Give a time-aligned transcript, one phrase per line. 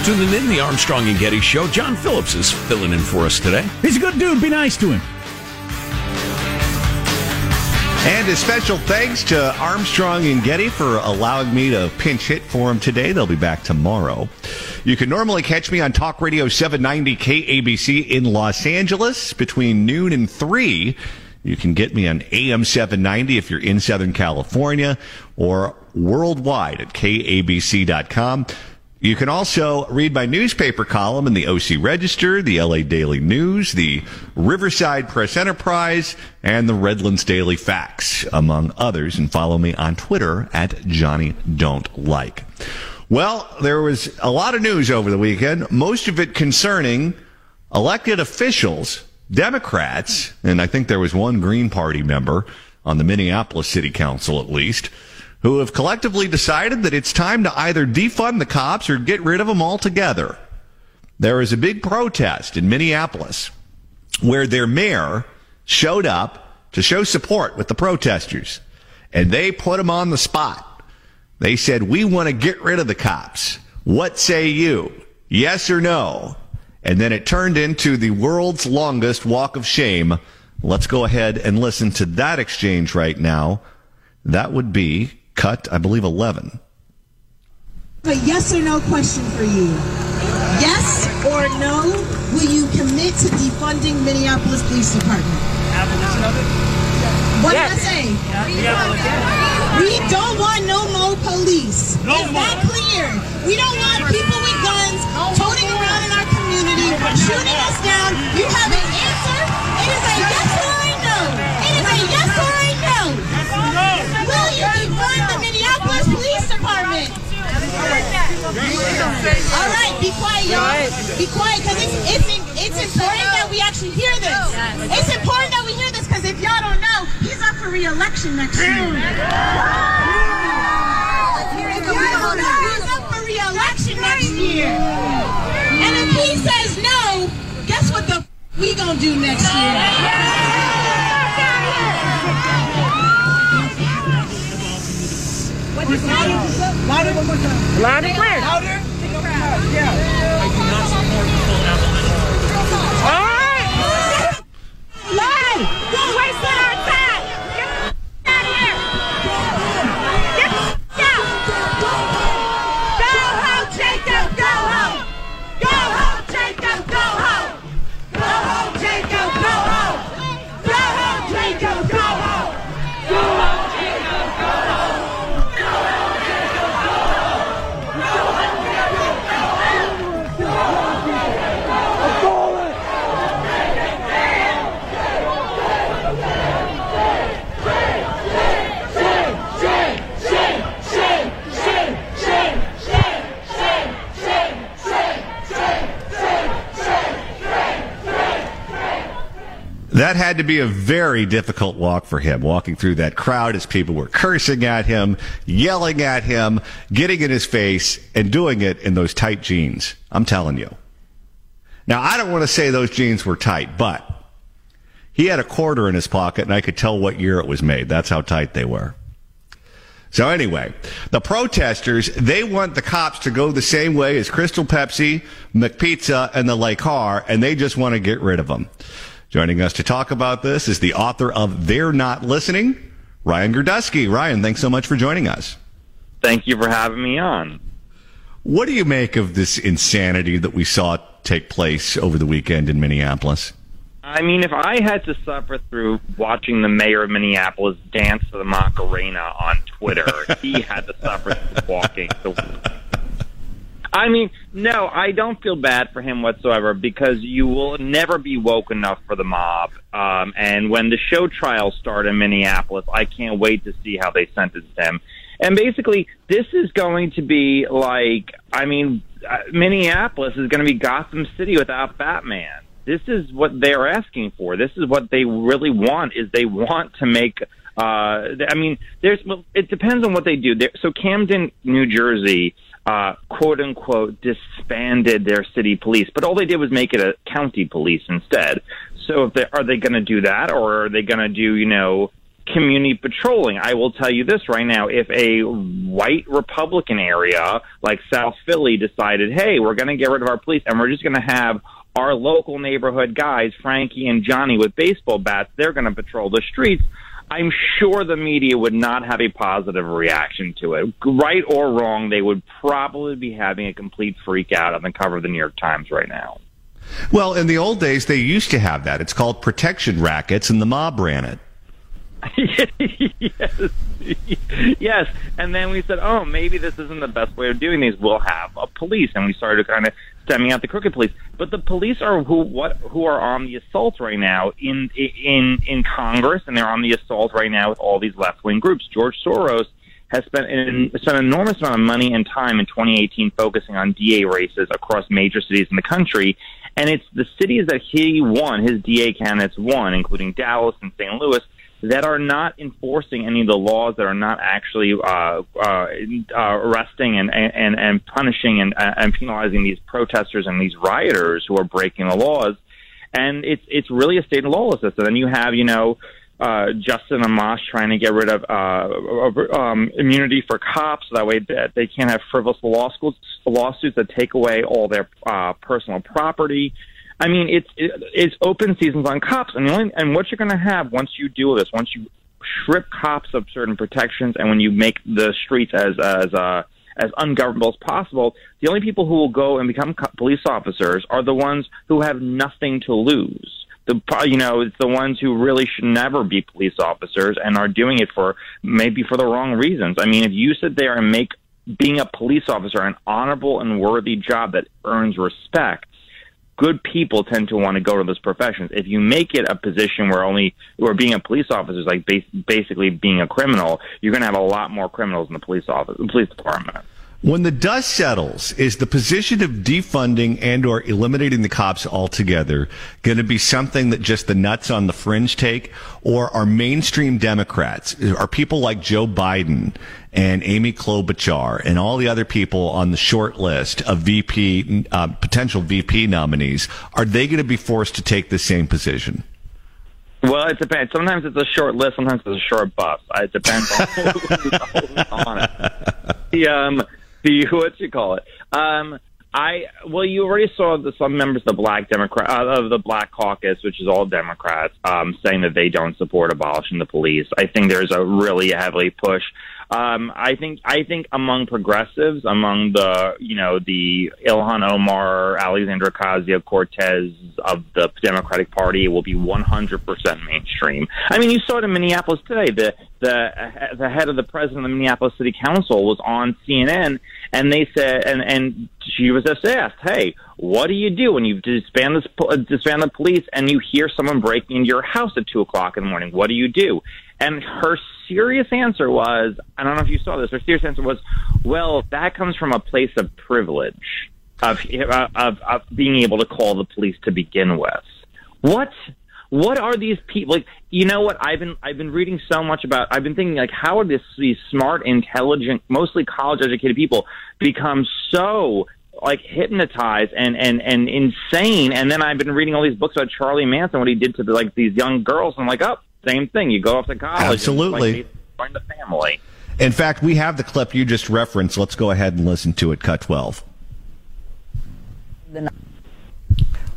[0.00, 1.66] For tuning in the Armstrong and Getty Show.
[1.68, 3.66] John Phillips is filling in for us today.
[3.82, 4.40] He's a good dude.
[4.40, 5.00] Be nice to him.
[8.02, 12.70] And a special thanks to Armstrong and Getty for allowing me to pinch hit for
[12.70, 13.12] him today.
[13.12, 14.28] They'll be back tomorrow.
[14.84, 20.12] You can normally catch me on Talk Radio 790 KABC in Los Angeles between noon
[20.12, 20.96] and 3.
[21.42, 24.96] You can get me on AM 790 if you're in Southern California
[25.36, 28.46] or worldwide at kabc.com.
[29.02, 33.72] You can also read my newspaper column in the OC Register, the LA Daily News,
[33.72, 34.02] the
[34.36, 40.50] Riverside Press Enterprise, and the Redlands Daily Facts, among others, and follow me on Twitter
[40.52, 42.44] at Johnny Don't Like.
[43.08, 47.14] Well, there was a lot of news over the weekend, most of it concerning
[47.74, 52.44] elected officials, Democrats, and I think there was one Green Party member
[52.84, 54.90] on the Minneapolis City Council at least,
[55.42, 59.40] who have collectively decided that it's time to either defund the cops or get rid
[59.40, 60.38] of them altogether.
[61.18, 63.50] There is a big protest in Minneapolis
[64.22, 65.24] where their mayor
[65.64, 68.60] showed up to show support with the protesters
[69.12, 70.82] and they put them on the spot.
[71.38, 73.58] They said, we want to get rid of the cops.
[73.84, 74.92] What say you?
[75.28, 76.36] Yes or no?
[76.82, 80.18] And then it turned into the world's longest walk of shame.
[80.62, 83.62] Let's go ahead and listen to that exchange right now.
[84.24, 86.58] That would be cut, I believe, 11.
[88.04, 89.68] A yes or no question for you.
[90.60, 91.84] Yes or no,
[92.32, 95.40] will you commit to defunding Minneapolis Police Department?
[95.76, 96.48] Abolition of it?
[97.44, 97.72] What yes.
[97.72, 98.02] did I say?
[98.60, 101.96] Yeah, we, we don't want no more police.
[102.04, 102.44] No Is more.
[102.44, 103.08] that clear?
[103.48, 105.00] We don't want people with guns
[105.40, 108.12] toting around in our community, shooting us down.
[108.36, 109.40] You have an answer?
[109.80, 110.49] It is a yes
[118.50, 120.74] All right, be quiet, y'all.
[121.14, 122.26] Be quiet, because it's, it's,
[122.58, 124.34] it's important that we actually hear this.
[124.90, 128.34] It's important that we hear this, because if y'all don't know, he's up for re-election
[128.34, 128.74] next year.
[128.74, 128.98] He's
[132.90, 134.66] up for re-election next year.
[134.66, 137.30] And if he says no,
[137.70, 138.26] guess what the
[138.58, 139.78] we gonna do next year?
[145.76, 146.69] What is that?
[146.88, 147.82] Louder one more time.
[147.82, 148.40] Loud and clear.
[148.40, 148.80] Louder.
[149.72, 149.99] Yeah.
[200.10, 203.64] That had to be a very difficult walk for him, walking through that crowd as
[203.64, 205.16] people were cursing at him,
[205.46, 206.60] yelling at him,
[206.92, 209.94] getting in his face, and doing it in those tight jeans.
[210.10, 210.74] I'm telling you.
[211.86, 214.04] Now, I don't want to say those jeans were tight, but
[215.12, 217.62] he had a quarter in his pocket, and I could tell what year it was
[217.62, 217.88] made.
[217.88, 218.96] That's how tight they were.
[220.10, 220.74] So anyway,
[221.12, 225.22] the protesters, they want the cops to go the same way as Crystal Pepsi,
[225.54, 228.68] McPizza, and the Le Car, and they just want to get rid of them.
[229.30, 232.76] Joining us to talk about this is the author of They're Not Listening,
[233.22, 234.10] Ryan Gerdusky.
[234.12, 235.56] Ryan, thanks so much for joining us.
[236.20, 237.60] Thank you for having me on.
[238.42, 242.68] What do you make of this insanity that we saw take place over the weekend
[242.68, 243.52] in Minneapolis?
[244.02, 248.38] I mean, if I had to suffer through watching the mayor of Minneapolis dance to
[248.38, 250.10] the Macarena on Twitter,
[250.42, 252.79] he had to suffer through walking the.
[253.92, 258.36] I mean, no, I don't feel bad for him whatsoever because you will never be
[258.36, 259.70] woke enough for the mob.
[259.92, 264.10] Um, and when the show trials start in Minneapolis, I can't wait to see how
[264.10, 265.00] they sentence him.
[265.40, 270.70] And basically, this is going to be like, I mean, uh, Minneapolis is going to
[270.70, 272.62] be Gotham City without Batman.
[272.84, 274.56] This is what they're asking for.
[274.56, 276.12] This is what they really want.
[276.14, 277.38] Is they want to make.
[277.76, 277.80] Uh,
[278.48, 279.20] I mean, there's.
[279.24, 280.54] Well, it depends on what they do.
[280.54, 282.54] There, so Camden, New Jersey,
[282.86, 287.14] uh, quote unquote, disbanded their city police, but all they did was make it a
[287.30, 288.62] county police instead.
[289.06, 291.54] So, if they are they going to do that, or are they going to do,
[291.54, 292.10] you know,
[292.52, 293.58] community patrolling.
[293.58, 294.88] I will tell you this right now.
[294.88, 300.22] If a white Republican area like South Philly decided, hey, we're going to get rid
[300.22, 301.60] of our police and we're just going to have
[301.96, 306.42] our local neighborhood guys, Frankie and Johnny with baseball bats, they're going to patrol the
[306.50, 306.82] streets.
[307.30, 310.94] I'm sure the media would not have a positive reaction to it.
[311.04, 315.18] Right or wrong, they would probably be having a complete freak out on the cover
[315.18, 316.40] of the New York Times right now.
[317.12, 319.00] Well, in the old days, they used to have that.
[319.00, 321.38] It's called protection rackets, and the mob ran it.
[323.18, 323.70] yes.
[324.78, 325.08] yes.
[325.38, 327.96] And then we said, oh, maybe this isn't the best way of doing these.
[327.96, 329.10] We'll have a police.
[329.14, 329.94] And we started to kind of
[330.24, 331.12] stemming out the crooked police.
[331.38, 335.58] But the police are who what who are on the assault right now in in
[335.66, 338.86] in Congress, and they're on the assault right now with all these left wing groups.
[338.92, 339.66] George Soros
[340.08, 343.92] has spent an, spent an enormous amount of money and time in 2018 focusing on
[343.92, 346.36] DA races across major cities in the country.
[346.76, 351.12] And it's the cities that he won, his DA candidates won, including Dallas and St.
[351.14, 351.40] Louis,
[351.82, 355.86] that are not enforcing any of the laws, that are not actually uh, uh,
[356.36, 361.56] uh, arresting and, and, and punishing and, and penalizing these protesters and these rioters who
[361.56, 362.56] are breaking the laws.
[363.12, 364.94] And it's it's really a state of lawlessness.
[364.96, 365.98] And then you have, you know,
[366.38, 371.06] uh, Justin Amash trying to get rid of uh, um, immunity for cops.
[371.12, 375.08] That way, that they can't have frivolous law schools, lawsuits that take away all their
[375.26, 376.72] uh, personal property.
[377.20, 380.38] I mean, it's it, it's open seasons on cops, and the only and what you're
[380.38, 382.06] going to have once you do this, once you
[382.62, 386.62] strip cops of certain protections, and when you make the streets as as uh,
[386.96, 391.04] as ungovernable as possible, the only people who will go and become co- police officers
[391.10, 393.66] are the ones who have nothing to lose.
[393.86, 397.68] The you know it's the ones who really should never be police officers and are
[397.68, 399.96] doing it for maybe for the wrong reasons.
[399.98, 401.32] I mean, if you sit there and make
[401.78, 405.86] being a police officer an honorable and worthy job that earns respect
[406.60, 408.70] good people tend to want to go to those professions.
[408.74, 412.04] If you make it a position where only where being a police officer is like
[412.04, 415.40] bas- basically being a criminal, you're going to have a lot more criminals in the
[415.40, 416.84] police office, the police department.
[417.22, 422.66] When the dust settles, is the position of defunding and or eliminating the cops altogether
[423.02, 425.70] going to be something that just the nuts on the fringe take?
[426.00, 429.74] Or are mainstream Democrats, are people like Joe Biden
[430.14, 435.08] and Amy Klobuchar and all the other people on the short list of VP, uh,
[435.08, 439.24] potential VP nominees, are they going to be forced to take the same position?
[440.22, 440.90] Well, it depends.
[440.92, 441.96] Sometimes it's a short list.
[441.96, 443.00] Sometimes it's a short bus.
[443.16, 445.50] It depends on who's on it.
[446.30, 446.86] The um,
[447.24, 448.24] the what you call it?
[448.52, 448.98] Um,
[449.32, 452.78] I well, you already saw the, some members of the Black Democrat uh, of the
[452.78, 457.26] Black Caucus, which is all Democrats, um, saying that they don't support abolishing the police.
[457.38, 459.22] I think there's a really heavily push.
[459.70, 465.92] Um, I think I think among progressives, among the you know the Ilhan Omar, Alexandra
[465.92, 470.88] Ocasio Cortez of the Democratic Party, will be 100% mainstream.
[471.08, 472.50] I mean, you saw it in Minneapolis today.
[472.50, 473.28] The the
[473.78, 476.98] the head of the president of the Minneapolis City Council was on CNN,
[477.32, 481.24] and they said, and and she was just asked, "Hey, what do you do when
[481.24, 485.28] you disband the disband the police and you hear someone breaking into your house at
[485.28, 486.10] two o'clock in the morning?
[486.10, 486.82] What do you do?"
[487.20, 490.30] And her serious answer was, I don't know if you saw this.
[490.30, 490.98] Her serious answer was,
[491.44, 494.10] "Well, that comes from a place of privilege,
[494.42, 494.64] of
[495.14, 497.84] of, of being able to call the police to begin with."
[498.40, 498.72] What
[499.30, 502.64] what are these people like you know what i've been i've been reading so much
[502.64, 507.06] about i've been thinking like how are this, these smart intelligent mostly college educated people
[507.38, 508.66] become so
[509.02, 513.08] like hypnotized and and and insane and then i've been reading all these books about
[513.08, 515.78] charlie manson what he did to the, like these young girls and i'm like oh
[516.06, 517.88] same thing you go off to college Absolutely.
[517.88, 519.20] and, like, join the family
[519.58, 521.58] In fact, we have the clip you just referenced.
[521.58, 522.80] Let's go ahead and listen to it.
[522.80, 523.44] Cut 12.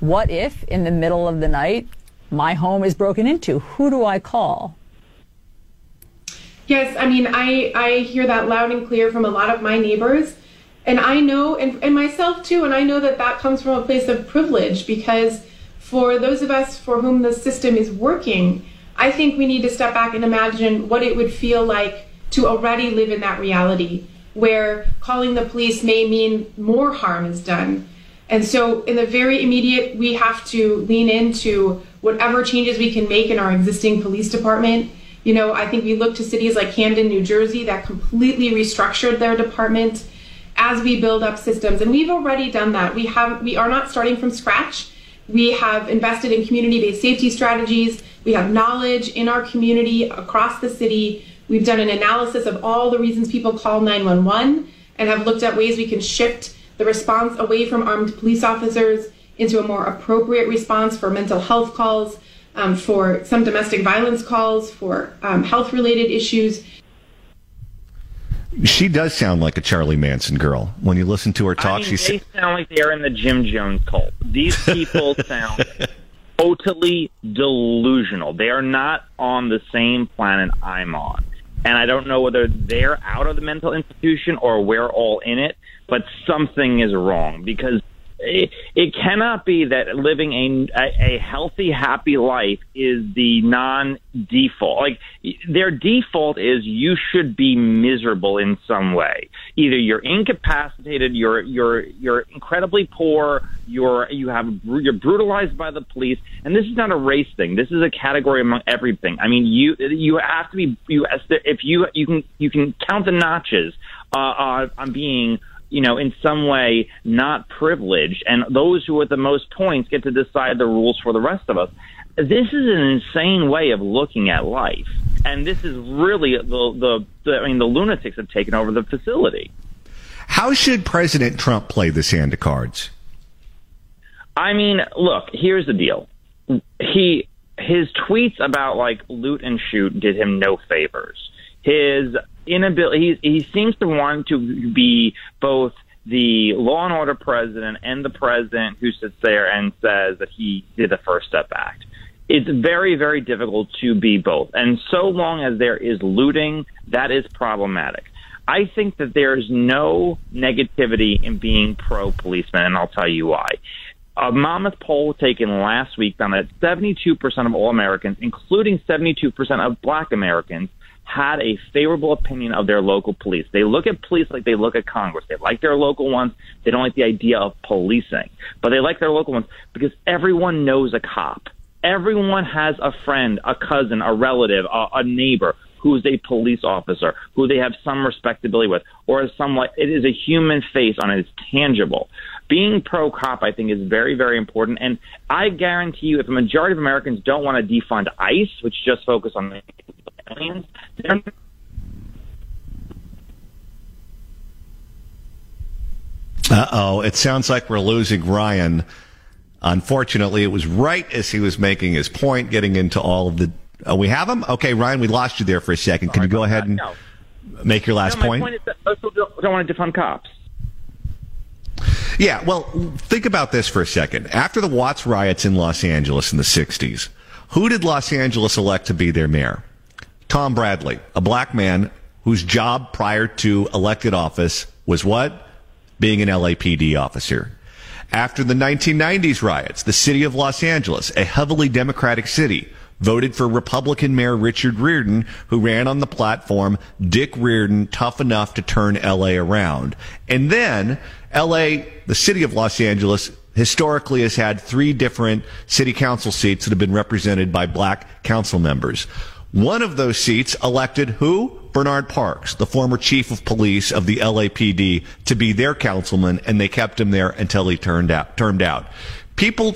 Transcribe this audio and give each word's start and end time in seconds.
What 0.01 0.29
if 0.29 0.65
in 0.65 0.83
the 0.83 0.91
middle 0.91 1.29
of 1.29 1.39
the 1.39 1.47
night 1.47 1.87
my 2.29 2.55
home 2.55 2.83
is 2.83 2.93
broken 2.93 3.25
into? 3.25 3.59
Who 3.59 3.89
do 3.89 4.03
I 4.03 4.19
call? 4.19 4.75
Yes, 6.67 6.95
I 6.99 7.07
mean, 7.07 7.25
I, 7.27 7.71
I 7.73 7.99
hear 7.99 8.27
that 8.27 8.49
loud 8.49 8.71
and 8.71 8.85
clear 8.85 9.11
from 9.11 9.23
a 9.23 9.29
lot 9.29 9.53
of 9.53 9.61
my 9.61 9.77
neighbors. 9.77 10.35
And 10.85 10.99
I 10.99 11.21
know, 11.21 11.55
and, 11.55 11.81
and 11.81 11.95
myself 11.95 12.43
too, 12.43 12.65
and 12.65 12.73
I 12.73 12.83
know 12.83 12.99
that 12.99 13.17
that 13.17 13.39
comes 13.39 13.61
from 13.61 13.81
a 13.81 13.85
place 13.85 14.09
of 14.09 14.27
privilege 14.27 14.85
because 14.85 15.45
for 15.79 16.19
those 16.19 16.41
of 16.41 16.51
us 16.51 16.77
for 16.77 17.01
whom 17.01 17.21
the 17.21 17.31
system 17.31 17.77
is 17.77 17.89
working, 17.89 18.65
I 18.95 19.11
think 19.11 19.37
we 19.37 19.45
need 19.45 19.61
to 19.63 19.69
step 19.69 19.93
back 19.93 20.13
and 20.13 20.23
imagine 20.23 20.89
what 20.89 21.03
it 21.03 21.15
would 21.15 21.33
feel 21.33 21.65
like 21.65 22.07
to 22.31 22.47
already 22.47 22.89
live 22.89 23.11
in 23.11 23.21
that 23.21 23.39
reality 23.39 24.05
where 24.33 24.87
calling 24.99 25.35
the 25.35 25.45
police 25.45 25.83
may 25.83 26.07
mean 26.07 26.51
more 26.57 26.91
harm 26.93 27.25
is 27.25 27.39
done. 27.39 27.87
And 28.29 28.43
so, 28.43 28.83
in 28.83 28.95
the 28.95 29.05
very 29.05 29.43
immediate, 29.43 29.95
we 29.95 30.13
have 30.13 30.43
to 30.45 30.77
lean 30.77 31.09
into 31.09 31.83
whatever 32.01 32.43
changes 32.43 32.77
we 32.77 32.91
can 32.91 33.07
make 33.07 33.29
in 33.29 33.37
our 33.37 33.51
existing 33.51 34.01
police 34.01 34.29
department. 34.29 34.91
You 35.23 35.33
know, 35.33 35.53
I 35.53 35.67
think 35.67 35.83
we 35.83 35.95
look 35.95 36.15
to 36.15 36.23
cities 36.23 36.55
like 36.55 36.71
Camden, 36.71 37.07
New 37.07 37.23
Jersey, 37.23 37.63
that 37.65 37.85
completely 37.85 38.51
restructured 38.51 39.19
their 39.19 39.37
department 39.37 40.05
as 40.55 40.81
we 40.81 40.99
build 40.99 41.23
up 41.23 41.37
systems. 41.37 41.81
And 41.81 41.91
we've 41.91 42.09
already 42.09 42.51
done 42.51 42.71
that. 42.73 42.95
We 42.95 43.05
have 43.07 43.43
we 43.43 43.55
are 43.55 43.69
not 43.69 43.91
starting 43.91 44.17
from 44.17 44.31
scratch. 44.31 44.89
We 45.27 45.53
have 45.53 45.89
invested 45.89 46.31
in 46.31 46.45
community-based 46.45 47.01
safety 47.01 47.29
strategies. 47.29 48.03
We 48.23 48.33
have 48.33 48.51
knowledge 48.51 49.09
in 49.09 49.27
our 49.27 49.41
community 49.43 50.03
across 50.09 50.61
the 50.61 50.69
city. 50.69 51.25
We've 51.47 51.65
done 51.65 51.79
an 51.79 51.89
analysis 51.89 52.45
of 52.45 52.63
all 52.63 52.89
the 52.89 52.99
reasons 52.99 53.31
people 53.31 53.57
call 53.57 53.81
911 53.81 54.71
and 54.97 55.09
have 55.09 55.25
looked 55.25 55.43
at 55.43 55.57
ways 55.57 55.77
we 55.77 55.87
can 55.87 55.99
shift 55.99 56.55
the 56.77 56.85
response 56.85 57.37
away 57.39 57.67
from 57.67 57.87
armed 57.87 58.15
police 58.17 58.43
officers 58.43 59.07
into 59.37 59.59
a 59.59 59.63
more 59.63 59.85
appropriate 59.85 60.47
response 60.47 60.97
for 60.97 61.09
mental 61.09 61.39
health 61.39 61.73
calls, 61.73 62.17
um, 62.55 62.75
for 62.75 63.23
some 63.25 63.43
domestic 63.43 63.81
violence 63.83 64.23
calls, 64.23 64.71
for 64.71 65.13
um, 65.21 65.43
health 65.43 65.73
related 65.73 66.11
issues. 66.11 66.63
She 68.63 68.87
does 68.87 69.15
sound 69.15 69.41
like 69.41 69.57
a 69.57 69.61
Charlie 69.61 69.95
Manson 69.95 70.37
girl. 70.37 70.75
When 70.81 70.95
you 70.95 71.05
listen 71.05 71.33
to 71.33 71.47
her 71.47 71.55
talk, 71.55 71.65
I 71.65 71.77
mean, 71.77 71.85
she's 71.85 72.07
they 72.07 72.21
sound 72.33 72.53
like 72.53 72.69
they're 72.69 72.91
in 72.91 73.01
the 73.01 73.09
Jim 73.09 73.45
Jones 73.45 73.81
cult. 73.87 74.13
These 74.23 74.63
people 74.63 75.15
sound 75.25 75.65
totally 76.37 77.11
delusional. 77.21 78.33
They 78.33 78.49
are 78.49 78.61
not 78.61 79.05
on 79.17 79.49
the 79.49 79.61
same 79.71 80.07
planet 80.07 80.51
I'm 80.61 80.95
on. 80.95 81.25
And 81.65 81.77
I 81.77 81.85
don't 81.85 82.07
know 82.07 82.21
whether 82.21 82.47
they're 82.47 82.99
out 83.03 83.27
of 83.27 83.35
the 83.35 83.41
mental 83.41 83.73
institution 83.73 84.37
or 84.37 84.63
we're 84.63 84.89
all 84.89 85.19
in 85.19 85.39
it, 85.39 85.55
but 85.87 86.03
something 86.27 86.81
is 86.81 86.93
wrong 86.93 87.43
because 87.43 87.81
it, 88.23 88.51
it 88.75 88.95
cannot 88.95 89.45
be 89.45 89.65
that 89.65 89.95
living 89.95 90.33
a, 90.33 91.15
a, 91.15 91.17
healthy, 91.19 91.71
happy 91.71 92.17
life 92.17 92.59
is 92.73 93.03
the 93.13 93.41
non 93.41 93.99
default. 94.13 94.81
Like 94.81 94.99
their 95.47 95.71
default 95.71 96.37
is 96.37 96.63
you 96.63 96.95
should 97.11 97.35
be 97.35 97.55
miserable 97.55 98.37
in 98.37 98.57
some 98.67 98.93
way. 98.93 99.29
Either 99.55 99.77
you're 99.77 99.99
incapacitated, 99.99 101.13
you're 101.13 101.41
you're 101.41 101.81
you're 101.81 102.21
incredibly 102.21 102.89
poor, 102.91 103.47
you're 103.67 104.09
you 104.09 104.29
have 104.29 104.45
you're 104.63 104.93
brutalized 104.93 105.57
by 105.57 105.71
the 105.71 105.81
police, 105.81 106.19
and 106.43 106.55
this 106.55 106.65
is 106.65 106.75
not 106.75 106.91
a 106.91 106.97
race 106.97 107.27
thing. 107.35 107.55
This 107.55 107.71
is 107.71 107.81
a 107.81 107.89
category 107.89 108.41
among 108.41 108.61
everything. 108.67 109.17
I 109.19 109.27
mean, 109.27 109.45
you 109.45 109.75
you 109.77 110.17
have 110.17 110.49
to 110.51 110.57
be 110.57 110.77
you 110.87 111.05
if 111.29 111.59
you 111.63 111.87
you 111.93 112.05
can 112.05 112.23
you 112.37 112.49
can 112.49 112.73
count 112.87 113.05
the 113.05 113.11
notches 113.11 113.73
uh, 114.15 114.19
uh, 114.19 114.67
on 114.77 114.93
being 114.93 115.39
you 115.73 115.81
know, 115.81 115.97
in 115.97 116.13
some 116.21 116.45
way 116.47 116.87
not 117.03 117.49
privileged, 117.49 118.23
and 118.27 118.45
those 118.53 118.85
who 118.85 119.01
are 119.01 119.07
the 119.07 119.17
most 119.17 119.49
points 119.49 119.89
get 119.89 120.03
to 120.03 120.11
decide 120.11 120.59
the 120.59 120.67
rules 120.67 120.99
for 121.01 121.11
the 121.11 121.19
rest 121.19 121.49
of 121.49 121.57
us. 121.57 121.71
This 122.15 122.47
is 122.47 122.53
an 122.53 123.01
insane 123.01 123.49
way 123.49 123.71
of 123.71 123.81
looking 123.81 124.29
at 124.29 124.45
life, 124.45 124.87
and 125.25 125.47
this 125.47 125.63
is 125.63 125.75
really 125.75 126.37
the 126.37 126.43
the, 126.43 127.05
the 127.23 127.37
I 127.37 127.47
mean, 127.47 127.57
the 127.57 127.65
lunatics 127.65 128.17
have 128.17 128.29
taken 128.29 128.53
over 128.53 128.71
the 128.71 128.83
facility. 128.83 129.49
How 130.27 130.53
should 130.53 130.85
President 130.85 131.39
Trump 131.39 131.69
play 131.69 131.89
this 131.89 132.11
hand 132.11 132.33
of 132.33 132.39
cards? 132.39 132.91
I 134.37 134.53
mean, 134.53 134.79
look, 134.95 135.29
here's 135.33 135.65
the 135.65 135.73
deal. 135.73 136.07
He 136.79 137.27
his 137.57 137.87
tweets 138.07 138.39
about 138.39 138.77
like 138.77 139.01
loot 139.07 139.43
and 139.43 139.59
shoot 139.71 139.99
did 139.99 140.15
him 140.15 140.37
no 140.37 140.57
favors. 140.69 141.17
His 141.63 142.15
inability 142.45 143.19
he, 143.21 143.29
he 143.29 143.45
seems 143.53 143.75
to 143.77 143.87
want 143.87 144.27
to 144.27 144.73
be 144.73 145.13
both 145.41 145.73
the 146.05 146.53
law 146.55 146.85
and 146.85 146.93
order 146.93 147.15
president 147.15 147.77
and 147.81 148.03
the 148.03 148.09
president 148.09 148.77
who 148.79 148.91
sits 148.91 149.15
there 149.21 149.49
and 149.49 149.71
says 149.81 150.17
that 150.19 150.27
he 150.35 150.65
did 150.75 150.89
the 150.89 150.99
first 151.05 151.27
step 151.27 151.47
act. 151.55 151.85
It's 152.27 152.49
very 152.49 152.95
very 152.95 153.21
difficult 153.21 153.69
to 153.81 153.95
be 153.95 154.17
both. 154.17 154.49
And 154.53 154.79
so 154.91 155.07
long 155.07 155.43
as 155.43 155.59
there 155.59 155.77
is 155.77 155.99
looting 156.01 156.65
that 156.87 157.11
is 157.11 157.25
problematic. 157.33 158.03
I 158.47 158.69
think 158.75 158.97
that 158.97 159.13
there's 159.13 159.47
no 159.49 160.19
negativity 160.33 161.21
in 161.21 161.37
being 161.39 161.77
pro 161.77 162.11
policeman 162.11 162.63
and 162.63 162.77
i'll 162.77 162.87
tell 162.87 163.07
you 163.07 163.27
why. 163.27 163.47
A 164.15 164.31
mammoth 164.31 164.75
poll 164.79 165.13
taken 165.15 165.49
last 165.61 165.97
week 165.97 166.17
found 166.17 166.33
that 166.33 166.47
72% 166.61 167.17
of 167.47 167.55
all 167.55 167.71
Americans, 167.71 168.17
including 168.21 168.79
72% 168.87 169.33
of 169.65 169.81
black 169.81 170.11
Americans, 170.11 170.69
had 171.03 171.39
a 171.41 171.57
favorable 171.71 172.13
opinion 172.13 172.53
of 172.53 172.67
their 172.67 172.81
local 172.81 173.13
police. 173.13 173.45
They 173.51 173.63
look 173.63 173.87
at 173.87 174.01
police 174.01 174.27
like 174.29 174.45
they 174.45 174.55
look 174.55 174.75
at 174.75 174.85
Congress. 174.85 175.25
They 175.29 175.35
like 175.35 175.61
their 175.61 175.75
local 175.75 176.09
ones. 176.09 176.33
They 176.63 176.71
don't 176.71 176.81
like 176.81 176.95
the 176.95 177.03
idea 177.03 177.39
of 177.39 177.53
policing, 177.63 178.29
but 178.61 178.69
they 178.69 178.79
like 178.79 178.99
their 178.99 179.11
local 179.11 179.33
ones 179.33 179.45
because 179.73 179.91
everyone 180.07 180.65
knows 180.65 180.93
a 180.93 180.99
cop. 180.99 181.43
Everyone 181.83 182.45
has 182.45 182.75
a 182.79 182.93
friend, 183.03 183.41
a 183.43 183.55
cousin, 183.55 184.01
a 184.01 184.13
relative, 184.13 184.65
a, 184.65 184.87
a 184.93 185.03
neighbor 185.03 185.55
who's 185.83 186.05
a 186.05 186.17
police 186.25 186.63
officer, 186.63 187.13
who 187.35 187.45
they 187.45 187.57
have 187.57 187.73
some 187.83 188.05
respectability 188.05 188.69
with, 188.69 188.83
or 189.05 189.29
some 189.37 189.57
like 189.57 189.71
it 189.75 189.89
is 189.89 190.05
a 190.05 190.11
human 190.11 190.63
face 190.73 190.95
on 191.03 191.11
it. 191.11 191.19
It's 191.19 191.29
tangible. 191.51 192.09
Being 192.47 192.81
pro 192.81 193.11
cop, 193.11 193.43
I 193.43 193.51
think, 193.51 193.69
is 193.69 193.87
very, 193.89 194.15
very 194.15 194.37
important. 194.37 194.77
And 194.81 194.97
I 195.29 195.49
guarantee 195.49 196.07
you, 196.07 196.19
if 196.21 196.27
a 196.29 196.31
majority 196.31 196.71
of 196.71 196.79
Americans 196.79 197.19
don't 197.25 197.43
want 197.43 197.57
to 197.57 197.73
defund 197.73 198.07
ICE, 198.17 198.49
which 198.61 198.75
just 198.85 199.05
focus 199.05 199.33
on 199.35 199.49
the 199.49 199.61
aliens, 200.29 200.65
they're 200.97 201.21
Uh 206.51 206.67
oh, 206.71 207.01
it 207.01 207.15
sounds 207.15 207.49
like 207.49 207.69
we're 207.69 207.79
losing 207.79 208.25
Ryan. 208.25 208.83
Unfortunately, 209.61 210.43
it 210.43 210.47
was 210.47 210.67
right 210.67 211.11
as 211.13 211.29
he 211.31 211.39
was 211.39 211.57
making 211.57 211.93
his 211.93 212.09
point, 212.09 212.51
getting 212.51 212.75
into 212.75 212.99
all 212.99 213.27
of 213.29 213.37
the. 213.37 213.51
Oh, 213.85 213.95
we 213.95 214.09
have 214.09 214.27
him? 214.29 214.43
Okay, 214.47 214.73
Ryan, 214.73 214.99
we 214.99 215.07
lost 215.07 215.39
you 215.39 215.45
there 215.45 215.61
for 215.61 215.71
a 215.71 215.77
second. 215.77 216.09
Can 216.09 216.21
you 216.23 216.27
go 216.27 216.43
ahead 216.43 216.67
and 216.67 216.75
No. 216.75 216.93
make 217.63 217.87
your 217.87 217.95
last 217.95 218.17
no, 218.17 218.25
point? 218.25 218.43
point 218.43 218.55
is 218.55 218.61
that 218.65 218.75
don't, 218.83 219.15
don't 219.15 219.51
want 219.53 219.67
to 219.67 219.73
defund 219.73 219.93
cops. 219.93 220.29
Yeah, 222.19 222.43
well, 222.43 222.63
think 222.97 223.25
about 223.25 223.51
this 223.51 223.67
for 223.67 223.81
a 223.81 223.87
second. 223.87 224.27
After 224.27 224.61
the 224.61 224.67
Watts 224.67 225.07
riots 225.07 225.45
in 225.45 225.55
Los 225.55 225.83
Angeles 225.83 226.31
in 226.31 226.37
the 226.37 226.43
60s, 226.43 227.09
who 227.49 227.69
did 227.69 227.83
Los 227.83 228.13
Angeles 228.13 228.57
elect 228.57 228.85
to 228.87 228.93
be 228.93 229.11
their 229.11 229.27
mayor? 229.27 229.63
Tom 230.33 230.55
Bradley, 230.55 230.97
a 231.15 231.21
black 231.21 231.53
man 231.53 231.91
whose 232.23 232.41
job 232.41 232.91
prior 232.91 233.27
to 233.27 233.69
elected 233.71 234.15
office 234.15 234.65
was 234.87 235.05
what? 235.05 235.47
Being 235.99 236.23
an 236.23 236.27
LAPD 236.27 236.99
officer. 236.99 237.51
After 238.11 238.43
the 238.43 238.55
1990s 238.55 239.43
riots, 239.43 239.83
the 239.83 239.93
city 239.93 240.23
of 240.23 240.33
Los 240.33 240.63
Angeles, 240.63 241.15
a 241.15 241.23
heavily 241.23 241.69
Democratic 241.69 242.25
city, 242.25 242.67
voted 242.99 243.35
for 243.35 243.47
Republican 243.47 244.15
Mayor 244.15 244.35
Richard 244.35 244.79
Riordan, 244.79 245.27
who 245.49 245.59
ran 245.59 245.87
on 245.87 245.99
the 245.99 246.07
platform, 246.07 246.79
Dick 246.99 247.37
Riordan, 247.37 247.85
tough 247.85 248.19
enough 248.19 248.55
to 248.55 248.63
turn 248.63 248.95
LA 249.03 249.35
around. 249.35 249.95
And 250.27 250.49
then 250.49 250.97
LA, 251.31 251.83
the 252.07 252.15
city 252.15 252.41
of 252.41 252.53
Los 252.53 252.81
Angeles, 252.81 253.29
historically 253.53 254.23
has 254.23 254.35
had 254.35 254.59
three 254.59 254.93
different 254.93 255.43
city 255.67 255.93
council 255.93 256.31
seats 256.31 256.65
that 256.65 256.71
have 256.71 256.79
been 256.79 256.91
represented 256.91 257.51
by 257.51 257.67
black 257.67 258.23
council 258.23 258.57
members. 258.57 259.05
One 259.53 259.83
of 259.83 259.97
those 259.97 260.17
seats 260.17 260.55
elected 260.63 261.11
who? 261.11 261.59
Bernard 261.73 262.09
Parks, 262.09 262.55
the 262.55 262.65
former 262.65 262.97
chief 262.97 263.29
of 263.29 263.45
police 263.45 263.91
of 263.91 264.07
the 264.07 264.17
LAPD, 264.17 265.05
to 265.25 265.35
be 265.35 265.53
their 265.53 265.75
councilman, 265.75 266.39
and 266.47 266.59
they 266.59 266.67
kept 266.67 266.99
him 266.99 267.11
there 267.11 267.29
until 267.29 267.67
he 267.69 267.77
turned 267.77 268.09
out, 268.09 268.35
termed 268.35 268.63
out. 268.63 268.87
People 269.35 269.75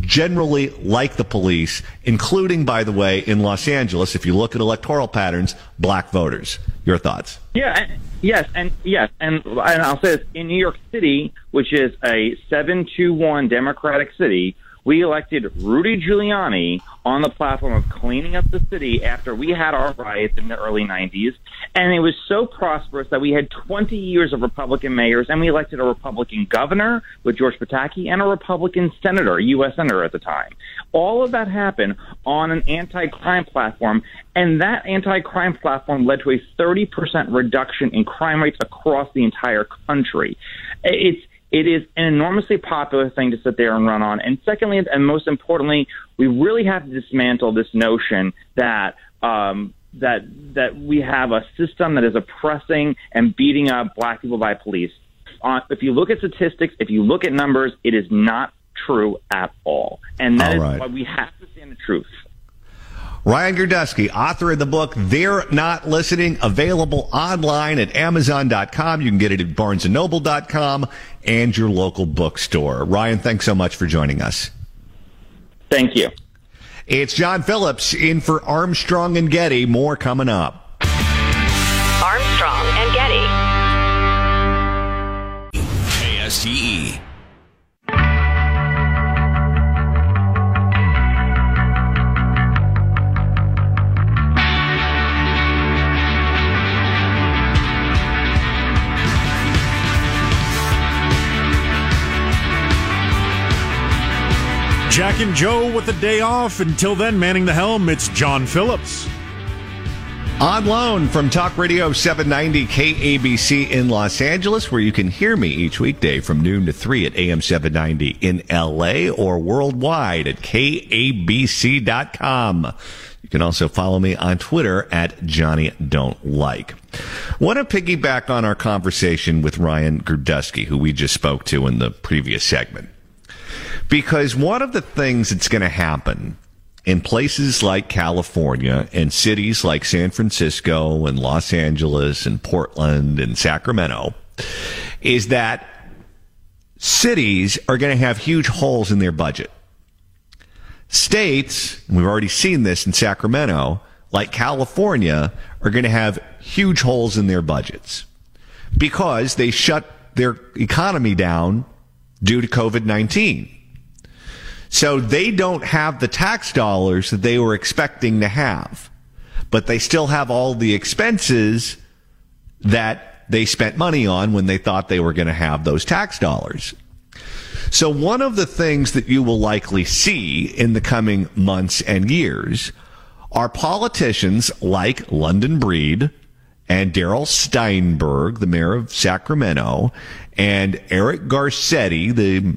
generally 0.00 0.70
like 0.70 1.14
the 1.14 1.24
police, 1.24 1.82
including, 2.02 2.64
by 2.64 2.82
the 2.82 2.90
way, 2.90 3.20
in 3.20 3.40
Los 3.40 3.68
Angeles, 3.68 4.16
if 4.16 4.26
you 4.26 4.36
look 4.36 4.56
at 4.56 4.60
electoral 4.60 5.06
patterns, 5.06 5.54
black 5.78 6.10
voters. 6.10 6.58
Your 6.84 6.98
thoughts? 6.98 7.38
Yeah, 7.54 7.78
and, 7.78 8.00
yes, 8.22 8.48
and 8.56 8.72
yes, 8.82 9.10
and 9.20 9.44
and 9.44 9.82
I'll 9.82 10.00
say 10.00 10.16
this: 10.16 10.26
in 10.34 10.48
New 10.48 10.58
York 10.58 10.78
City, 10.90 11.32
which 11.52 11.72
is 11.72 11.94
a 12.04 12.36
seven-two-one 12.50 13.46
Democratic 13.46 14.12
city, 14.18 14.56
we 14.84 15.02
elected 15.02 15.52
Rudy 15.56 16.00
Giuliani 16.00 16.80
on 17.04 17.22
the 17.22 17.30
platform 17.30 17.72
of 17.72 17.88
cleaning 17.88 18.36
up 18.36 18.50
the 18.50 18.60
city 18.70 19.04
after 19.04 19.34
we 19.34 19.50
had 19.50 19.74
our 19.74 19.92
riots 19.92 20.38
in 20.38 20.48
the 20.48 20.56
early 20.56 20.82
'90s, 20.84 21.34
and 21.74 21.92
it 21.92 22.00
was 22.00 22.14
so 22.28 22.46
prosperous 22.46 23.08
that 23.10 23.20
we 23.20 23.30
had 23.30 23.50
20 23.50 23.96
years 23.96 24.32
of 24.32 24.42
Republican 24.42 24.94
mayors, 24.94 25.26
and 25.28 25.40
we 25.40 25.48
elected 25.48 25.80
a 25.80 25.84
Republican 25.84 26.46
governor 26.48 27.02
with 27.22 27.36
George 27.36 27.58
Pataki 27.58 28.08
and 28.08 28.20
a 28.20 28.24
Republican 28.24 28.92
senator, 29.02 29.38
U.S. 29.38 29.76
senator 29.76 30.04
at 30.04 30.12
the 30.12 30.18
time. 30.18 30.52
All 30.92 31.24
of 31.24 31.30
that 31.32 31.48
happened 31.48 31.96
on 32.24 32.50
an 32.50 32.62
anti-crime 32.68 33.44
platform, 33.44 34.02
and 34.34 34.60
that 34.60 34.86
anti-crime 34.86 35.56
platform 35.56 36.06
led 36.06 36.20
to 36.20 36.32
a 36.32 36.42
30% 36.58 37.32
reduction 37.32 37.90
in 37.90 38.04
crime 38.04 38.42
rates 38.42 38.58
across 38.60 39.08
the 39.14 39.24
entire 39.24 39.64
country. 39.86 40.36
It's 40.84 41.24
it 41.52 41.66
is 41.68 41.82
an 41.96 42.04
enormously 42.04 42.56
popular 42.56 43.10
thing 43.10 43.30
to 43.30 43.36
sit 43.42 43.56
there 43.58 43.76
and 43.76 43.86
run 43.86 44.02
on. 44.02 44.20
And 44.20 44.38
secondly, 44.44 44.80
and 44.90 45.06
most 45.06 45.28
importantly, 45.28 45.86
we 46.16 46.26
really 46.26 46.64
have 46.64 46.84
to 46.86 47.00
dismantle 47.00 47.52
this 47.52 47.68
notion 47.74 48.32
that 48.56 48.96
um, 49.22 49.74
that 49.94 50.22
that 50.54 50.76
we 50.76 51.00
have 51.02 51.30
a 51.30 51.44
system 51.58 51.94
that 51.96 52.04
is 52.04 52.16
oppressing 52.16 52.96
and 53.12 53.36
beating 53.36 53.70
up 53.70 53.94
black 53.94 54.22
people 54.22 54.38
by 54.38 54.54
police. 54.54 54.92
Uh, 55.42 55.60
if 55.70 55.82
you 55.82 55.92
look 55.92 56.08
at 56.08 56.18
statistics, 56.18 56.74
if 56.78 56.88
you 56.88 57.02
look 57.02 57.24
at 57.24 57.32
numbers, 57.32 57.72
it 57.84 57.94
is 57.94 58.06
not 58.10 58.54
true 58.86 59.18
at 59.30 59.52
all. 59.64 60.00
And 60.18 60.40
that 60.40 60.50
All 60.50 60.56
is 60.56 60.62
right. 60.62 60.80
why 60.80 60.86
we 60.86 61.04
have 61.04 61.30
to 61.40 61.46
stand 61.52 61.72
the 61.72 61.76
truth. 61.84 62.06
Ryan 63.24 63.54
Gerdusky, 63.54 64.12
author 64.12 64.50
of 64.50 64.58
the 64.58 64.66
book 64.66 64.94
They're 64.96 65.48
Not 65.52 65.88
Listening, 65.88 66.38
available 66.42 67.08
online 67.12 67.78
at 67.78 67.94
Amazon.com. 67.94 69.00
You 69.00 69.10
can 69.10 69.18
get 69.18 69.30
it 69.30 69.40
at 69.40 69.48
BarnesandNoble.com 69.48 70.86
and 71.24 71.56
your 71.56 71.70
local 71.70 72.04
bookstore. 72.04 72.84
Ryan, 72.84 73.20
thanks 73.20 73.44
so 73.44 73.54
much 73.54 73.76
for 73.76 73.86
joining 73.86 74.20
us. 74.20 74.50
Thank 75.70 75.94
you. 75.94 76.10
It's 76.88 77.14
John 77.14 77.44
Phillips 77.44 77.94
in 77.94 78.20
for 78.20 78.44
Armstrong 78.44 79.16
and 79.16 79.30
Getty. 79.30 79.66
More 79.66 79.96
coming 79.96 80.28
up. 80.28 80.61
Jack 104.92 105.20
and 105.20 105.34
Joe 105.34 105.74
with 105.74 105.86
the 105.86 105.94
day 105.94 106.20
off. 106.20 106.60
Until 106.60 106.94
then, 106.94 107.18
manning 107.18 107.46
the 107.46 107.54
helm, 107.54 107.88
it's 107.88 108.08
John 108.08 108.44
Phillips. 108.44 109.08
On 110.38 110.66
loan 110.66 111.08
from 111.08 111.30
Talk 111.30 111.56
Radio 111.56 111.94
790 111.94 112.66
KABC 112.66 113.70
in 113.70 113.88
Los 113.88 114.20
Angeles, 114.20 114.70
where 114.70 114.82
you 114.82 114.92
can 114.92 115.08
hear 115.08 115.34
me 115.34 115.48
each 115.48 115.80
weekday 115.80 116.20
from 116.20 116.42
noon 116.42 116.66
to 116.66 116.74
3 116.74 117.06
at 117.06 117.16
AM 117.16 117.40
790 117.40 118.18
in 118.20 118.42
LA 118.50 119.08
or 119.08 119.38
worldwide 119.38 120.26
at 120.28 120.36
KABC.com. 120.42 121.16
You 123.22 123.28
can 123.30 123.40
also 123.40 123.68
follow 123.68 123.98
me 123.98 124.14
on 124.14 124.36
Twitter 124.36 124.92
at 124.92 125.24
Johnny 125.24 125.70
Don't 125.88 126.22
Like. 126.22 126.74
Want 127.40 127.58
to 127.58 127.64
piggyback 127.64 128.28
on 128.28 128.44
our 128.44 128.54
conversation 128.54 129.40
with 129.40 129.56
Ryan 129.56 130.02
Gerdusky, 130.02 130.66
who 130.66 130.76
we 130.76 130.92
just 130.92 131.14
spoke 131.14 131.44
to 131.44 131.66
in 131.66 131.78
the 131.78 131.90
previous 131.90 132.44
segment. 132.44 132.90
Because 133.88 134.34
one 134.34 134.62
of 134.62 134.72
the 134.72 134.80
things 134.80 135.30
that's 135.30 135.48
going 135.48 135.62
to 135.62 135.68
happen 135.68 136.36
in 136.84 137.00
places 137.00 137.62
like 137.62 137.88
California 137.88 138.88
and 138.92 139.12
cities 139.12 139.64
like 139.64 139.84
San 139.84 140.10
Francisco 140.10 141.06
and 141.06 141.18
Los 141.18 141.52
Angeles 141.52 142.26
and 142.26 142.42
Portland 142.42 143.20
and 143.20 143.38
Sacramento 143.38 144.14
is 145.00 145.28
that 145.28 145.66
cities 146.78 147.58
are 147.68 147.78
going 147.78 147.96
to 147.96 148.04
have 148.04 148.18
huge 148.18 148.48
holes 148.48 148.90
in 148.90 148.98
their 148.98 149.12
budget. 149.12 149.50
States, 150.88 151.80
and 151.88 151.96
we've 151.96 152.06
already 152.06 152.28
seen 152.28 152.64
this 152.64 152.86
in 152.86 152.92
Sacramento, 152.92 153.80
like 154.10 154.32
California, 154.32 155.32
are 155.62 155.70
going 155.70 155.84
to 155.84 155.88
have 155.88 156.22
huge 156.40 156.82
holes 156.82 157.16
in 157.16 157.28
their 157.28 157.40
budgets 157.40 158.04
because 158.76 159.36
they 159.36 159.50
shut 159.50 159.90
their 160.16 160.36
economy 160.56 161.14
down 161.14 161.64
due 162.22 162.40
to 162.40 162.48
COVID 162.48 162.84
19. 162.84 163.48
So 164.72 165.00
they 165.00 165.30
don't 165.30 165.62
have 165.62 166.00
the 166.00 166.08
tax 166.08 166.50
dollars 166.50 167.10
that 167.10 167.20
they 167.20 167.38
were 167.38 167.54
expecting 167.54 168.20
to 168.20 168.28
have, 168.28 168.90
but 169.50 169.66
they 169.66 169.78
still 169.78 170.06
have 170.06 170.30
all 170.30 170.54
the 170.54 170.74
expenses 170.74 171.76
that 172.62 173.26
they 173.28 173.44
spent 173.44 173.76
money 173.76 174.06
on 174.06 174.32
when 174.32 174.46
they 174.46 174.56
thought 174.56 174.88
they 174.88 174.98
were 174.98 175.12
going 175.12 175.26
to 175.26 175.34
have 175.34 175.64
those 175.64 175.84
tax 175.84 176.18
dollars. 176.18 176.72
So 177.70 177.90
one 177.90 178.22
of 178.22 178.34
the 178.34 178.46
things 178.46 178.92
that 178.92 179.08
you 179.08 179.22
will 179.22 179.38
likely 179.38 179.84
see 179.84 180.46
in 180.46 180.72
the 180.72 180.80
coming 180.80 181.28
months 181.36 181.82
and 181.82 182.10
years 182.10 182.72
are 183.30 183.50
politicians 183.50 184.50
like 184.62 185.12
London 185.12 185.58
Breed 185.58 186.10
and 186.66 186.94
Darrell 186.94 187.26
Steinberg, 187.26 188.40
the 188.40 188.46
mayor 188.46 188.72
of 188.72 188.90
Sacramento, 188.90 189.92
and 190.38 190.80
Eric 190.88 191.24
Garcetti, 191.28 192.14
the 192.14 192.56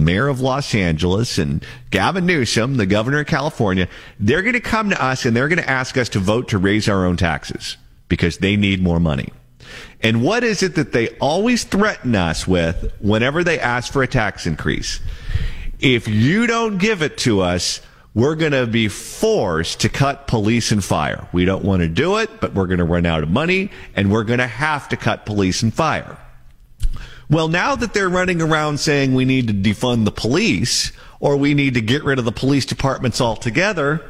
mayor 0.00 0.28
of 0.28 0.40
Los 0.40 0.74
Angeles, 0.74 1.38
and 1.38 1.64
Gavin 1.90 2.26
Newsom, 2.26 2.76
the 2.76 2.86
governor 2.86 3.20
of 3.20 3.26
California, 3.26 3.88
they're 4.18 4.42
going 4.42 4.54
to 4.54 4.60
come 4.60 4.90
to 4.90 5.02
us 5.02 5.24
and 5.24 5.36
they're 5.36 5.48
going 5.48 5.62
to 5.62 5.70
ask 5.70 5.96
us 5.96 6.08
to 6.10 6.18
vote 6.18 6.48
to 6.48 6.58
raise 6.58 6.88
our 6.88 7.04
own 7.04 7.16
taxes 7.16 7.76
because 8.08 8.38
they 8.38 8.56
need 8.56 8.82
more 8.82 9.00
money. 9.00 9.32
And 10.02 10.22
what 10.22 10.44
is 10.44 10.62
it 10.62 10.74
that 10.76 10.92
they 10.92 11.10
always 11.18 11.64
threaten 11.64 12.14
us 12.14 12.46
with 12.46 12.92
whenever 13.00 13.44
they 13.44 13.60
ask 13.60 13.92
for 13.92 14.02
a 14.02 14.08
tax 14.08 14.46
increase? 14.46 15.00
If 15.78 16.08
you 16.08 16.46
don't 16.46 16.78
give 16.78 17.02
it 17.02 17.18
to 17.18 17.40
us, 17.40 17.80
we're 18.14 18.34
going 18.34 18.52
to 18.52 18.66
be 18.66 18.88
forced 18.88 19.80
to 19.80 19.88
cut 19.88 20.26
police 20.26 20.72
and 20.72 20.82
fire. 20.82 21.28
We 21.32 21.44
don't 21.44 21.64
want 21.64 21.82
to 21.82 21.88
do 21.88 22.16
it, 22.16 22.40
but 22.40 22.54
we're 22.54 22.66
going 22.66 22.78
to 22.78 22.84
run 22.84 23.06
out 23.06 23.22
of 23.22 23.30
money 23.30 23.70
and 23.94 24.10
we're 24.10 24.24
going 24.24 24.40
to 24.40 24.46
have 24.46 24.88
to 24.88 24.96
cut 24.96 25.26
police 25.26 25.62
and 25.62 25.72
fire. 25.72 26.18
Well, 27.30 27.46
now 27.46 27.76
that 27.76 27.94
they're 27.94 28.08
running 28.08 28.42
around 28.42 28.80
saying 28.80 29.14
we 29.14 29.24
need 29.24 29.46
to 29.46 29.54
defund 29.54 30.04
the 30.04 30.10
police 30.10 30.90
or 31.20 31.36
we 31.36 31.54
need 31.54 31.74
to 31.74 31.80
get 31.80 32.02
rid 32.02 32.18
of 32.18 32.24
the 32.24 32.32
police 32.32 32.66
departments 32.66 33.20
altogether, 33.20 34.04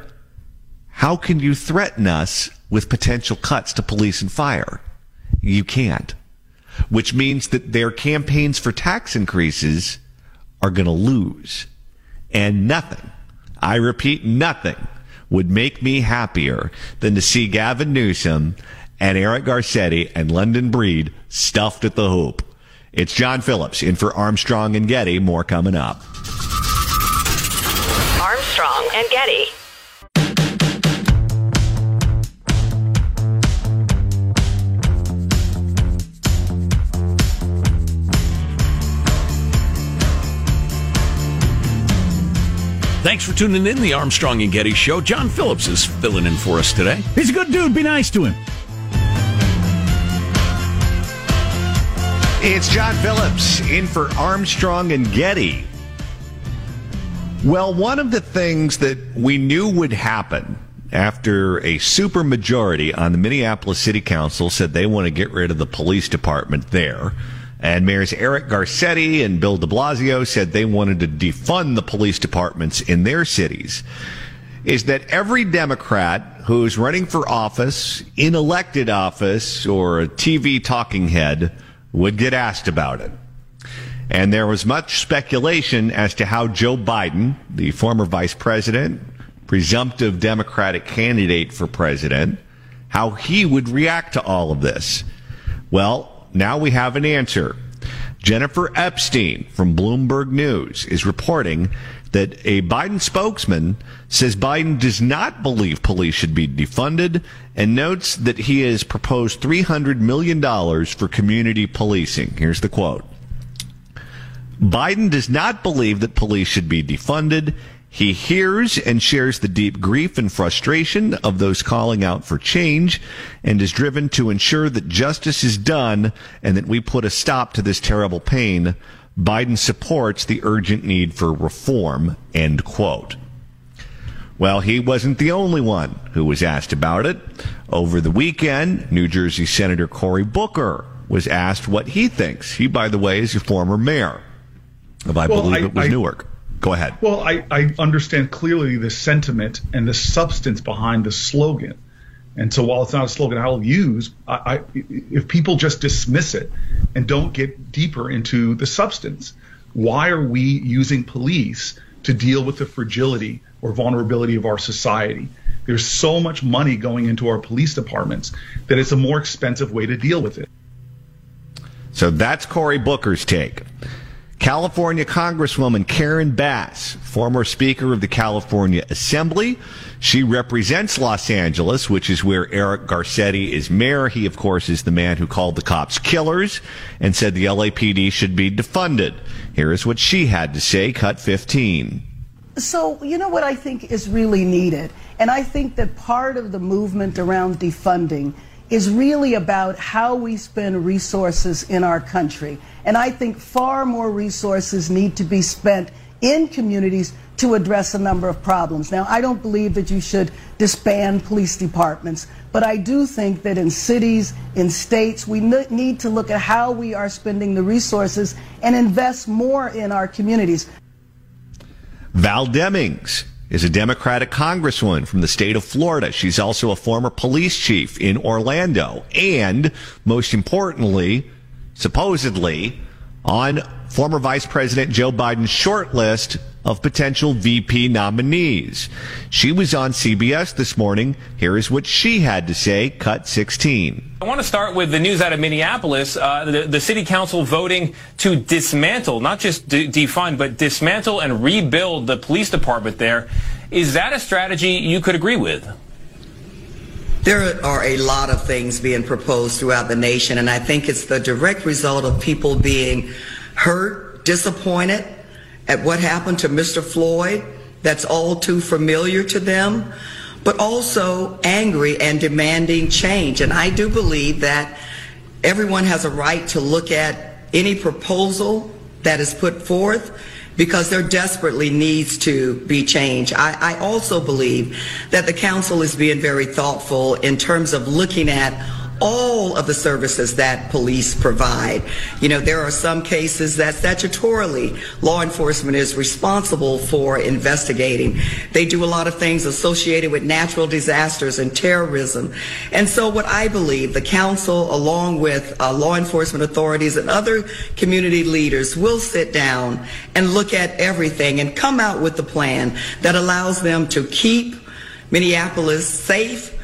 how 0.87 1.15
can 1.15 1.39
you 1.39 1.53
threaten 1.53 2.07
us 2.07 2.49
with 2.71 2.89
potential 2.89 3.35
cuts 3.35 3.73
to 3.73 3.83
police 3.83 4.23
and 4.23 4.31
fire? 4.31 4.81
You 5.39 5.63
can't. 5.63 6.15
Which 6.89 7.13
means 7.13 7.49
that 7.49 7.73
their 7.73 7.91
campaigns 7.91 8.57
for 8.57 8.71
tax 8.71 9.15
increases 9.15 9.99
are 10.61 10.71
going 10.71 10.85
to 10.85 10.91
lose. 10.91 11.67
And 12.31 12.67
nothing, 12.67 13.11
I 13.61 13.75
repeat, 13.75 14.25
nothing 14.25 14.87
would 15.29 15.51
make 15.51 15.83
me 15.83 16.01
happier 16.01 16.71
than 17.01 17.13
to 17.15 17.21
see 17.21 17.47
Gavin 17.47 17.93
Newsom 17.93 18.55
and 18.99 19.17
Eric 19.17 19.43
Garcetti 19.43 20.11
and 20.15 20.31
London 20.31 20.71
Breed 20.71 21.13
stuffed 21.29 21.85
at 21.85 21.95
the 21.95 22.09
hoop. 22.09 22.43
It's 22.93 23.13
John 23.13 23.39
Phillips 23.39 23.83
in 23.83 23.95
for 23.95 24.13
Armstrong 24.13 24.75
and 24.75 24.85
Getty. 24.85 25.17
More 25.19 25.45
coming 25.45 25.75
up. 25.75 26.01
Armstrong 28.21 28.89
and 28.93 29.09
Getty. 29.09 29.45
Thanks 43.03 43.25
for 43.25 43.33
tuning 43.33 43.65
in 43.67 43.81
the 43.81 43.93
Armstrong 43.93 44.41
and 44.41 44.51
Getty 44.51 44.73
Show. 44.73 44.99
John 44.99 45.29
Phillips 45.29 45.67
is 45.67 45.85
filling 45.85 46.25
in 46.25 46.35
for 46.35 46.59
us 46.59 46.73
today. 46.73 46.97
He's 47.15 47.29
a 47.29 47.33
good 47.33 47.53
dude. 47.53 47.73
Be 47.73 47.83
nice 47.83 48.09
to 48.11 48.25
him. 48.25 48.35
It's 52.43 52.69
John 52.69 52.95
Phillips 52.95 53.61
in 53.69 53.85
for 53.85 54.09
Armstrong 54.13 54.93
and 54.93 55.05
Getty. 55.11 55.63
Well, 57.45 57.71
one 57.71 57.99
of 57.99 58.09
the 58.09 58.19
things 58.19 58.79
that 58.79 58.97
we 59.15 59.37
knew 59.37 59.69
would 59.69 59.93
happen 59.93 60.57
after 60.91 61.59
a 61.59 61.77
supermajority 61.77 62.97
on 62.97 63.11
the 63.11 63.19
Minneapolis 63.19 63.77
City 63.77 64.01
Council 64.01 64.49
said 64.49 64.73
they 64.73 64.87
want 64.87 65.05
to 65.05 65.11
get 65.11 65.29
rid 65.29 65.51
of 65.51 65.59
the 65.59 65.67
police 65.67 66.09
department 66.09 66.71
there, 66.71 67.13
and 67.59 67.85
mayors 67.85 68.11
Eric 68.11 68.47
Garcetti 68.47 69.23
and 69.23 69.39
Bill 69.39 69.57
de 69.57 69.67
Blasio 69.67 70.25
said 70.25 70.51
they 70.51 70.65
wanted 70.65 70.99
to 71.01 71.07
defund 71.07 71.75
the 71.75 71.83
police 71.83 72.17
departments 72.17 72.81
in 72.81 73.03
their 73.03 73.23
cities, 73.23 73.83
is 74.65 74.85
that 74.85 75.07
every 75.09 75.45
Democrat 75.45 76.21
who's 76.45 76.75
running 76.75 77.05
for 77.05 77.29
office, 77.29 78.03
in 78.17 78.33
elected 78.33 78.89
office, 78.89 79.67
or 79.67 80.01
a 80.01 80.07
TV 80.07 80.61
talking 80.61 81.07
head 81.07 81.55
would 81.93 82.17
get 82.17 82.33
asked 82.33 82.67
about 82.67 83.01
it. 83.01 83.11
And 84.09 84.33
there 84.33 84.47
was 84.47 84.65
much 84.65 84.99
speculation 84.99 85.91
as 85.91 86.13
to 86.15 86.25
how 86.25 86.47
Joe 86.47 86.75
Biden, 86.75 87.35
the 87.49 87.71
former 87.71 88.05
vice 88.05 88.33
president, 88.33 89.01
presumptive 89.47 90.19
Democratic 90.19 90.85
candidate 90.85 91.53
for 91.53 91.67
president, 91.67 92.39
how 92.89 93.11
he 93.11 93.45
would 93.45 93.69
react 93.69 94.13
to 94.13 94.21
all 94.23 94.51
of 94.51 94.61
this. 94.61 95.03
Well, 95.71 96.27
now 96.33 96.57
we 96.57 96.71
have 96.71 96.95
an 96.95 97.05
answer. 97.05 97.55
Jennifer 98.19 98.71
Epstein 98.75 99.45
from 99.49 99.75
Bloomberg 99.75 100.29
News 100.29 100.85
is 100.85 101.05
reporting 101.05 101.69
that 102.11 102.33
a 102.45 102.61
Biden 102.63 102.99
spokesman 102.99 103.77
says 104.09 104.35
Biden 104.35 104.79
does 104.79 105.01
not 105.01 105.41
believe 105.41 105.81
police 105.81 106.13
should 106.13 106.35
be 106.35 106.47
defunded 106.47 107.23
and 107.55 107.75
notes 107.75 108.15
that 108.17 108.37
he 108.37 108.61
has 108.61 108.83
proposed 108.83 109.41
$300 109.41 109.99
million 109.99 110.41
for 110.85 111.07
community 111.07 111.67
policing. 111.67 112.35
Here's 112.37 112.61
the 112.61 112.69
quote. 112.69 113.05
Biden 114.61 115.09
does 115.09 115.29
not 115.29 115.63
believe 115.63 116.01
that 116.01 116.15
police 116.15 116.47
should 116.47 116.69
be 116.69 116.83
defunded. 116.83 117.55
He 117.89 118.13
hears 118.13 118.77
and 118.77 119.01
shares 119.01 119.39
the 119.39 119.49
deep 119.49 119.81
grief 119.81 120.17
and 120.17 120.31
frustration 120.31 121.15
of 121.15 121.39
those 121.39 121.63
calling 121.63 122.03
out 122.03 122.23
for 122.23 122.37
change 122.37 123.01
and 123.43 123.61
is 123.61 123.71
driven 123.71 124.07
to 124.09 124.29
ensure 124.29 124.69
that 124.69 124.87
justice 124.87 125.43
is 125.43 125.57
done 125.57 126.13
and 126.43 126.55
that 126.55 126.67
we 126.67 126.79
put 126.79 127.03
a 127.03 127.09
stop 127.09 127.51
to 127.53 127.61
this 127.61 127.81
terrible 127.81 128.21
pain. 128.21 128.75
Biden 129.19 129.57
supports 129.57 130.25
the 130.25 130.39
urgent 130.43 130.83
need 130.83 131.13
for 131.13 131.33
reform, 131.33 132.17
end 132.33 132.63
quote. 132.63 133.15
Well, 134.37 134.61
he 134.61 134.79
wasn't 134.79 135.17
the 135.19 135.31
only 135.31 135.61
one 135.61 135.99
who 136.13 136.25
was 136.25 136.41
asked 136.41 136.73
about 136.73 137.05
it. 137.05 137.19
Over 137.69 138.01
the 138.01 138.09
weekend, 138.09 138.91
New 138.91 139.07
Jersey 139.07 139.45
Senator 139.45 139.87
Cory 139.87 140.23
Booker 140.23 140.85
was 141.07 141.27
asked 141.27 141.67
what 141.67 141.89
he 141.89 142.07
thinks. 142.07 142.53
He, 142.55 142.67
by 142.67 142.87
the 142.87 142.97
way, 142.97 143.19
is 143.19 143.35
a 143.35 143.39
former 143.39 143.77
mayor 143.77 144.21
of, 145.05 145.17
I 145.17 145.27
Well, 145.27 145.43
believe 145.43 145.63
I- 145.63 145.65
it 145.67 145.73
was 145.75 145.85
I- 145.85 145.89
Newark. 145.89 146.27
Go 146.59 146.73
ahead. 146.73 146.93
Well, 147.01 147.21
I, 147.21 147.43
I 147.49 147.73
understand 147.79 148.29
clearly 148.29 148.77
the 148.77 148.91
sentiment 148.91 149.61
and 149.73 149.87
the 149.87 149.95
substance 149.95 150.61
behind 150.61 151.03
the 151.05 151.11
slogan. 151.11 151.73
And 152.35 152.53
so 152.53 152.63
while 152.63 152.83
it's 152.83 152.93
not 152.93 153.05
a 153.05 153.09
slogan 153.09 153.37
I'll 153.37 153.63
use, 153.63 154.11
I, 154.27 154.33
I, 154.33 154.61
if 154.73 155.27
people 155.27 155.57
just 155.57 155.81
dismiss 155.81 156.33
it 156.33 156.51
and 156.95 157.07
don't 157.07 157.33
get 157.33 157.71
deeper 157.71 158.09
into 158.09 158.55
the 158.55 158.65
substance, 158.65 159.33
why 159.73 160.09
are 160.09 160.25
we 160.25 160.41
using 160.41 161.03
police 161.03 161.79
to 162.03 162.13
deal 162.13 162.43
with 162.43 162.57
the 162.57 162.65
fragility 162.65 163.41
or 163.61 163.73
vulnerability 163.73 164.35
of 164.35 164.45
our 164.45 164.57
society? 164.57 165.27
There's 165.65 165.85
so 165.85 166.19
much 166.19 166.41
money 166.41 166.77
going 166.77 167.05
into 167.05 167.27
our 167.27 167.37
police 167.37 167.75
departments 167.75 168.31
that 168.67 168.79
it's 168.79 168.91
a 168.91 168.97
more 168.97 169.19
expensive 169.19 169.71
way 169.71 169.85
to 169.85 169.97
deal 169.97 170.21
with 170.21 170.37
it. 170.37 170.49
So 171.91 172.09
that's 172.09 172.45
Cory 172.45 172.77
Booker's 172.77 173.25
take. 173.25 173.63
California 174.41 175.05
Congresswoman 175.05 175.87
Karen 175.87 176.31
Bass, 176.31 176.95
former 177.03 177.43
Speaker 177.43 177.93
of 177.93 178.01
the 178.01 178.07
California 178.07 178.83
Assembly. 178.89 179.59
She 179.99 180.23
represents 180.23 180.97
Los 180.97 181.29
Angeles, 181.29 181.91
which 181.91 182.09
is 182.09 182.23
where 182.23 182.51
Eric 182.51 182.87
Garcetti 182.87 183.51
is 183.51 183.69
mayor. 183.69 184.07
He, 184.07 184.25
of 184.25 184.37
course, 184.37 184.67
is 184.67 184.81
the 184.81 184.89
man 184.89 185.17
who 185.17 185.27
called 185.27 185.57
the 185.57 185.61
cops 185.61 185.99
killers 185.99 186.59
and 186.99 187.15
said 187.15 187.35
the 187.35 187.45
LAPD 187.45 188.11
should 188.11 188.35
be 188.35 188.49
defunded. 188.49 189.13
Here 189.53 189.71
is 189.71 189.85
what 189.85 189.99
she 189.99 190.25
had 190.25 190.55
to 190.55 190.59
say, 190.59 190.91
cut 190.91 191.19
15. 191.19 192.01
So, 192.57 193.01
you 193.03 193.19
know 193.19 193.29
what 193.29 193.43
I 193.43 193.53
think 193.53 193.91
is 193.91 194.09
really 194.09 194.43
needed? 194.43 194.91
And 195.19 195.29
I 195.29 195.43
think 195.43 195.75
that 195.75 195.95
part 195.95 196.35
of 196.35 196.51
the 196.51 196.59
movement 196.59 197.19
around 197.19 197.59
defunding 197.59 198.33
is 198.71 198.89
really 198.89 199.33
about 199.33 199.77
how 199.77 200.15
we 200.15 200.37
spend 200.37 200.85
resources 200.85 201.69
in 201.69 201.83
our 201.83 201.99
country. 201.99 202.57
And 202.85 202.97
I 202.97 203.11
think 203.11 203.37
far 203.37 203.85
more 203.85 204.09
resources 204.09 204.89
need 204.89 205.17
to 205.17 205.25
be 205.25 205.41
spent 205.41 205.91
in 206.21 206.47
communities 206.47 207.13
to 207.37 207.55
address 207.55 207.95
a 207.95 207.99
number 207.99 208.29
of 208.29 208.41
problems. 208.41 208.91
Now, 208.91 209.05
I 209.09 209.19
don't 209.19 209.41
believe 209.41 209.73
that 209.73 209.91
you 209.91 209.99
should 209.99 210.31
disband 210.57 211.25
police 211.25 211.57
departments, 211.57 212.27
but 212.51 212.63
I 212.63 212.77
do 212.77 213.05
think 213.05 213.41
that 213.41 213.57
in 213.57 213.69
cities, 213.69 214.33
in 214.55 214.69
states, 214.69 215.27
we 215.27 215.41
need 215.41 215.99
to 216.01 216.09
look 216.09 216.29
at 216.29 216.39
how 216.39 216.71
we 216.71 216.93
are 216.93 217.09
spending 217.09 217.55
the 217.55 217.63
resources 217.63 218.35
and 218.61 218.75
invest 218.75 219.27
more 219.27 219.69
in 219.69 219.91
our 219.91 220.07
communities. 220.07 220.69
Val 222.13 222.45
Demings 222.45 223.25
is 223.51 223.65
a 223.65 223.69
Democratic 223.69 224.31
congresswoman 224.31 225.05
from 225.05 225.19
the 225.21 225.27
state 225.27 225.57
of 225.57 225.63
Florida. 225.63 226.11
She's 226.11 226.39
also 226.39 226.71
a 226.71 226.75
former 226.75 227.09
police 227.09 227.57
chief 227.57 227.99
in 227.99 228.17
Orlando. 228.17 229.03
And 229.13 229.71
most 230.05 230.33
importantly, 230.33 231.29
supposedly 231.73 232.79
on 233.25 233.59
former 233.89 234.19
Vice 234.19 234.45
President 234.45 234.89
Joe 234.91 235.11
Biden's 235.11 235.49
short 235.49 235.93
list 235.93 236.37
of 236.63 236.81
potential 236.81 237.33
VP 237.33 237.87
nominees. 237.87 238.89
She 239.29 239.51
was 239.51 239.73
on 239.73 239.91
CBS 239.91 240.55
this 240.55 240.77
morning. 240.77 241.15
Here 241.37 241.57
is 241.57 241.71
what 241.71 241.87
she 241.87 242.19
had 242.19 242.47
to 242.47 242.53
say, 242.53 242.91
cut 242.91 243.27
16. 243.27 244.17
I 244.21 244.25
want 244.25 244.39
to 244.39 244.43
start 244.45 244.75
with 244.75 244.91
the 244.91 244.99
news 244.99 245.21
out 245.21 245.33
of 245.33 245.39
Minneapolis. 245.39 246.17
Uh, 246.17 246.45
the, 246.45 246.67
the 246.67 246.79
city 246.79 247.03
council 247.03 247.43
voting 247.43 247.95
to 248.17 248.35
dismantle, 248.35 249.21
not 249.21 249.39
just 249.39 249.67
de- 249.67 249.87
defund, 249.87 250.37
but 250.37 250.57
dismantle 250.57 251.19
and 251.19 251.43
rebuild 251.43 252.05
the 252.05 252.17
police 252.17 252.51
department 252.51 252.99
there. 252.99 253.27
Is 253.71 253.93
that 253.93 254.13
a 254.13 254.19
strategy 254.19 254.73
you 254.73 255.01
could 255.01 255.15
agree 255.15 255.37
with? 255.37 255.67
There 257.23 257.63
are 257.63 257.83
a 257.83 257.97
lot 257.97 258.29
of 258.29 258.45
things 258.45 258.79
being 258.79 259.03
proposed 259.03 259.59
throughout 259.59 259.87
the 259.87 259.95
nation, 259.95 260.37
and 260.37 260.49
I 260.49 260.59
think 260.59 260.89
it's 260.89 261.05
the 261.05 261.19
direct 261.19 261.65
result 261.65 262.03
of 262.03 262.19
people 262.19 262.55
being 262.55 263.11
hurt, 263.55 264.25
disappointed 264.25 265.05
at 265.67 265.83
what 265.83 265.99
happened 265.99 266.39
to 266.39 266.49
Mr. 266.49 266.83
Floyd. 266.83 267.43
That's 267.81 268.05
all 268.05 268.35
too 268.35 268.61
familiar 268.61 269.23
to 269.23 269.39
them, 269.39 269.93
but 270.43 270.59
also 270.59 271.39
angry 271.43 271.99
and 271.99 272.19
demanding 272.19 272.89
change. 272.89 273.41
And 273.41 273.51
I 273.51 273.69
do 273.69 273.89
believe 273.89 274.41
that 274.41 274.77
everyone 275.43 275.85
has 275.85 276.05
a 276.05 276.09
right 276.09 276.47
to 276.49 276.59
look 276.59 276.91
at 276.91 277.37
any 277.53 277.75
proposal 277.75 278.71
that 279.03 279.19
is 279.19 279.33
put 279.33 279.61
forth 279.61 280.17
because 280.57 280.89
there 280.89 281.01
desperately 281.01 281.69
needs 281.69 282.17
to 282.19 282.59
be 282.67 282.85
change. 282.85 283.33
I, 283.33 283.73
I 283.73 283.79
also 283.79 284.23
believe 284.23 284.77
that 285.09 285.25
the 285.25 285.33
council 285.33 285.81
is 285.81 285.95
being 285.95 286.19
very 286.19 286.45
thoughtful 286.45 287.15
in 287.15 287.37
terms 287.37 287.73
of 287.73 287.87
looking 287.87 288.29
at 288.29 288.53
all 289.01 289.57
of 289.57 289.67
the 289.67 289.73
services 289.73 290.35
that 290.35 290.69
police 290.69 291.19
provide. 291.19 291.83
You 292.21 292.29
know, 292.29 292.39
there 292.39 292.61
are 292.61 292.71
some 292.71 293.01
cases 293.01 293.57
that 293.57 293.73
statutorily 293.73 294.79
law 295.01 295.21
enforcement 295.21 295.75
is 295.75 295.95
responsible 295.95 296.77
for 296.77 297.17
investigating. 297.19 298.19
They 298.53 298.65
do 298.65 298.83
a 298.83 298.85
lot 298.85 299.07
of 299.07 299.15
things 299.15 299.45
associated 299.45 300.11
with 300.11 300.23
natural 300.23 300.67
disasters 300.67 301.39
and 301.39 301.53
terrorism. 301.55 302.33
And 302.71 302.87
so 302.87 303.09
what 303.09 303.25
I 303.25 303.47
believe 303.47 303.93
the 303.93 304.01
council, 304.01 304.73
along 304.73 305.19
with 305.19 305.59
uh, 305.59 305.73
law 305.73 305.95
enforcement 305.95 306.43
authorities 306.43 306.95
and 306.95 307.09
other 307.09 307.43
community 307.75 308.23
leaders 308.23 308.77
will 308.77 308.99
sit 308.99 309.33
down 309.33 309.85
and 310.15 310.33
look 310.33 310.53
at 310.53 310.79
everything 310.79 311.39
and 311.39 311.55
come 311.55 311.79
out 311.79 312.01
with 312.01 312.19
a 312.19 312.23
plan 312.23 312.77
that 313.01 313.15
allows 313.15 313.61
them 313.61 313.87
to 313.89 314.05
keep 314.07 314.55
Minneapolis 315.09 315.87
safe 315.87 316.57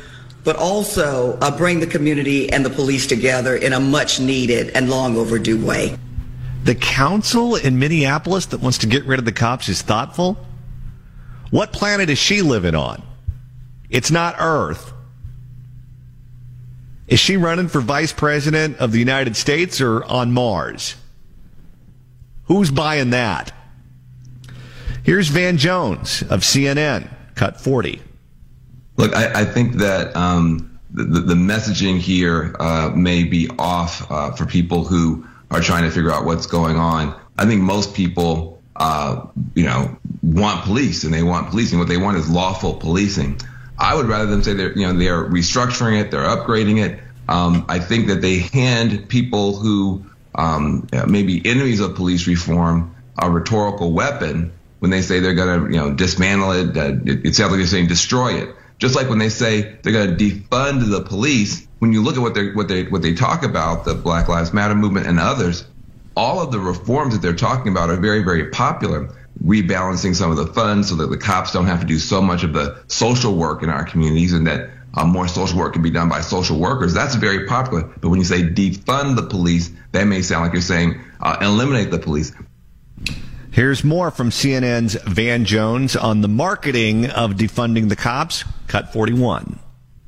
but 0.47 0.55
also 0.55 1.37
uh, 1.41 1.57
bring 1.57 1.81
the 1.81 1.85
community 1.85 2.49
and 2.49 2.63
the 2.63 2.69
police 2.69 3.05
together 3.05 3.57
in 3.57 3.73
a 3.73 3.79
much 3.81 4.21
needed 4.21 4.69
and 4.69 4.89
long 4.89 5.17
overdue 5.17 5.61
way. 5.61 5.93
The 6.63 6.73
council 6.73 7.57
in 7.57 7.77
Minneapolis 7.79 8.45
that 8.45 8.61
wants 8.61 8.77
to 8.77 8.87
get 8.87 9.03
rid 9.03 9.19
of 9.19 9.25
the 9.25 9.33
cops 9.33 9.67
is 9.67 9.81
thoughtful? 9.81 10.37
What 11.49 11.73
planet 11.73 12.09
is 12.09 12.17
she 12.17 12.41
living 12.43 12.75
on? 12.75 13.03
It's 13.89 14.09
not 14.09 14.37
Earth. 14.39 14.93
Is 17.09 17.19
she 17.19 17.35
running 17.35 17.67
for 17.67 17.81
vice 17.81 18.13
president 18.13 18.77
of 18.77 18.93
the 18.93 18.99
United 18.99 19.35
States 19.35 19.81
or 19.81 20.05
on 20.05 20.31
Mars? 20.31 20.95
Who's 22.45 22.71
buying 22.71 23.09
that? 23.09 23.51
Here's 25.03 25.27
Van 25.27 25.57
Jones 25.57 26.21
of 26.21 26.39
CNN, 26.39 27.09
cut 27.35 27.59
40. 27.59 28.01
Look, 28.97 29.15
I, 29.15 29.41
I 29.41 29.45
think 29.45 29.73
that 29.75 30.15
um, 30.15 30.79
the, 30.91 31.03
the, 31.03 31.35
messaging 31.35 31.99
here 31.99 32.55
uh, 32.59 32.91
may 32.95 33.23
be 33.23 33.49
off 33.59 34.11
uh, 34.11 34.31
for 34.31 34.45
people 34.45 34.83
who 34.83 35.27
are 35.51 35.61
trying 35.61 35.83
to 35.83 35.91
figure 35.91 36.11
out 36.11 36.25
what's 36.25 36.47
going 36.47 36.77
on. 36.77 37.19
I 37.37 37.45
think 37.45 37.61
most 37.61 37.93
people, 37.93 38.61
uh, 38.75 39.27
you 39.53 39.63
know, 39.63 39.95
want 40.23 40.63
police 40.63 41.03
and 41.03 41.13
they 41.13 41.23
want 41.23 41.49
policing. 41.49 41.77
What 41.77 41.87
they 41.87 41.97
want 41.97 42.17
is 42.17 42.29
lawful 42.29 42.73
policing. 42.73 43.39
I 43.77 43.95
would 43.95 44.07
rather 44.07 44.25
them 44.25 44.41
say 44.41 44.53
they're, 44.53 44.75
you 44.77 44.87
know, 44.87 44.93
they're 44.97 45.23
restructuring 45.23 46.01
it, 46.01 46.09
they're 46.09 46.21
upgrading 46.21 46.83
it. 46.83 46.99
Um, 47.29 47.65
I 47.69 47.79
think 47.79 48.07
that 48.07 48.21
they 48.21 48.39
hand 48.39 49.09
people 49.09 49.55
who 49.55 50.05
um, 50.33 50.87
may 51.07 51.23
be 51.23 51.45
enemies 51.45 51.79
of 51.81 51.95
police 51.95 52.25
reform 52.27 52.95
a 53.19 53.29
rhetorical 53.29 53.91
weapon 53.91 54.53
when 54.79 54.91
they 54.91 55.01
say 55.01 55.19
they're 55.19 55.35
going 55.35 55.65
to, 55.65 55.73
you 55.73 55.79
know, 55.79 55.93
dismantle 55.93 56.51
it. 56.51 56.77
it. 56.77 57.25
It 57.25 57.35
sounds 57.35 57.51
like 57.51 57.59
they're 57.59 57.67
saying 57.67 57.87
destroy 57.87 58.33
it. 58.35 58.55
Just 58.79 58.95
like 58.95 59.09
when 59.09 59.17
they 59.17 59.29
say 59.29 59.77
they're 59.81 59.93
going 59.93 60.15
to 60.15 60.23
defund 60.23 60.89
the 60.89 61.01
police, 61.01 61.67
when 61.79 61.93
you 61.93 62.03
look 62.03 62.15
at 62.15 62.21
what 62.21 62.35
they 62.35 62.51
what 62.51 62.67
they 62.67 62.83
what 62.83 63.01
they 63.01 63.13
talk 63.13 63.43
about, 63.43 63.85
the 63.85 63.95
Black 63.95 64.27
Lives 64.27 64.53
Matter 64.53 64.75
movement 64.75 65.07
and 65.07 65.19
others, 65.19 65.65
all 66.15 66.39
of 66.41 66.51
the 66.51 66.59
reforms 66.59 67.13
that 67.13 67.21
they're 67.21 67.35
talking 67.35 67.71
about 67.71 67.89
are 67.89 67.97
very 67.97 68.23
very 68.23 68.49
popular. 68.49 69.13
Rebalancing 69.43 70.15
some 70.15 70.31
of 70.31 70.37
the 70.37 70.47
funds 70.47 70.89
so 70.89 70.95
that 70.95 71.11
the 71.11 71.17
cops 71.17 71.53
don't 71.53 71.67
have 71.67 71.81
to 71.81 71.85
do 71.85 71.99
so 71.99 72.21
much 72.23 72.43
of 72.43 72.53
the 72.53 72.83
social 72.87 73.35
work 73.35 73.61
in 73.61 73.69
our 73.69 73.85
communities, 73.85 74.33
and 74.33 74.47
that 74.47 74.71
uh, 74.95 75.05
more 75.05 75.27
social 75.27 75.59
work 75.59 75.73
can 75.73 75.83
be 75.83 75.91
done 75.91 76.09
by 76.09 76.21
social 76.21 76.57
workers. 76.57 76.93
That's 76.93 77.13
very 77.15 77.45
popular. 77.45 77.83
But 77.83 78.09
when 78.09 78.19
you 78.19 78.25
say 78.25 78.41
defund 78.41 79.15
the 79.15 79.27
police, 79.27 79.69
that 79.91 80.05
may 80.05 80.23
sound 80.23 80.43
like 80.43 80.53
you're 80.53 80.61
saying 80.61 80.99
uh, 81.21 81.37
eliminate 81.41 81.91
the 81.91 81.99
police. 81.99 82.31
Here's 83.51 83.83
more 83.83 84.11
from 84.11 84.29
CNN's 84.29 84.95
Van 85.03 85.45
Jones 85.45 85.95
on 85.95 86.21
the 86.21 86.27
marketing 86.27 87.09
of 87.09 87.33
defunding 87.33 87.89
the 87.89 87.95
cops. 87.95 88.43
Cut 88.67 88.93
41. 88.93 89.59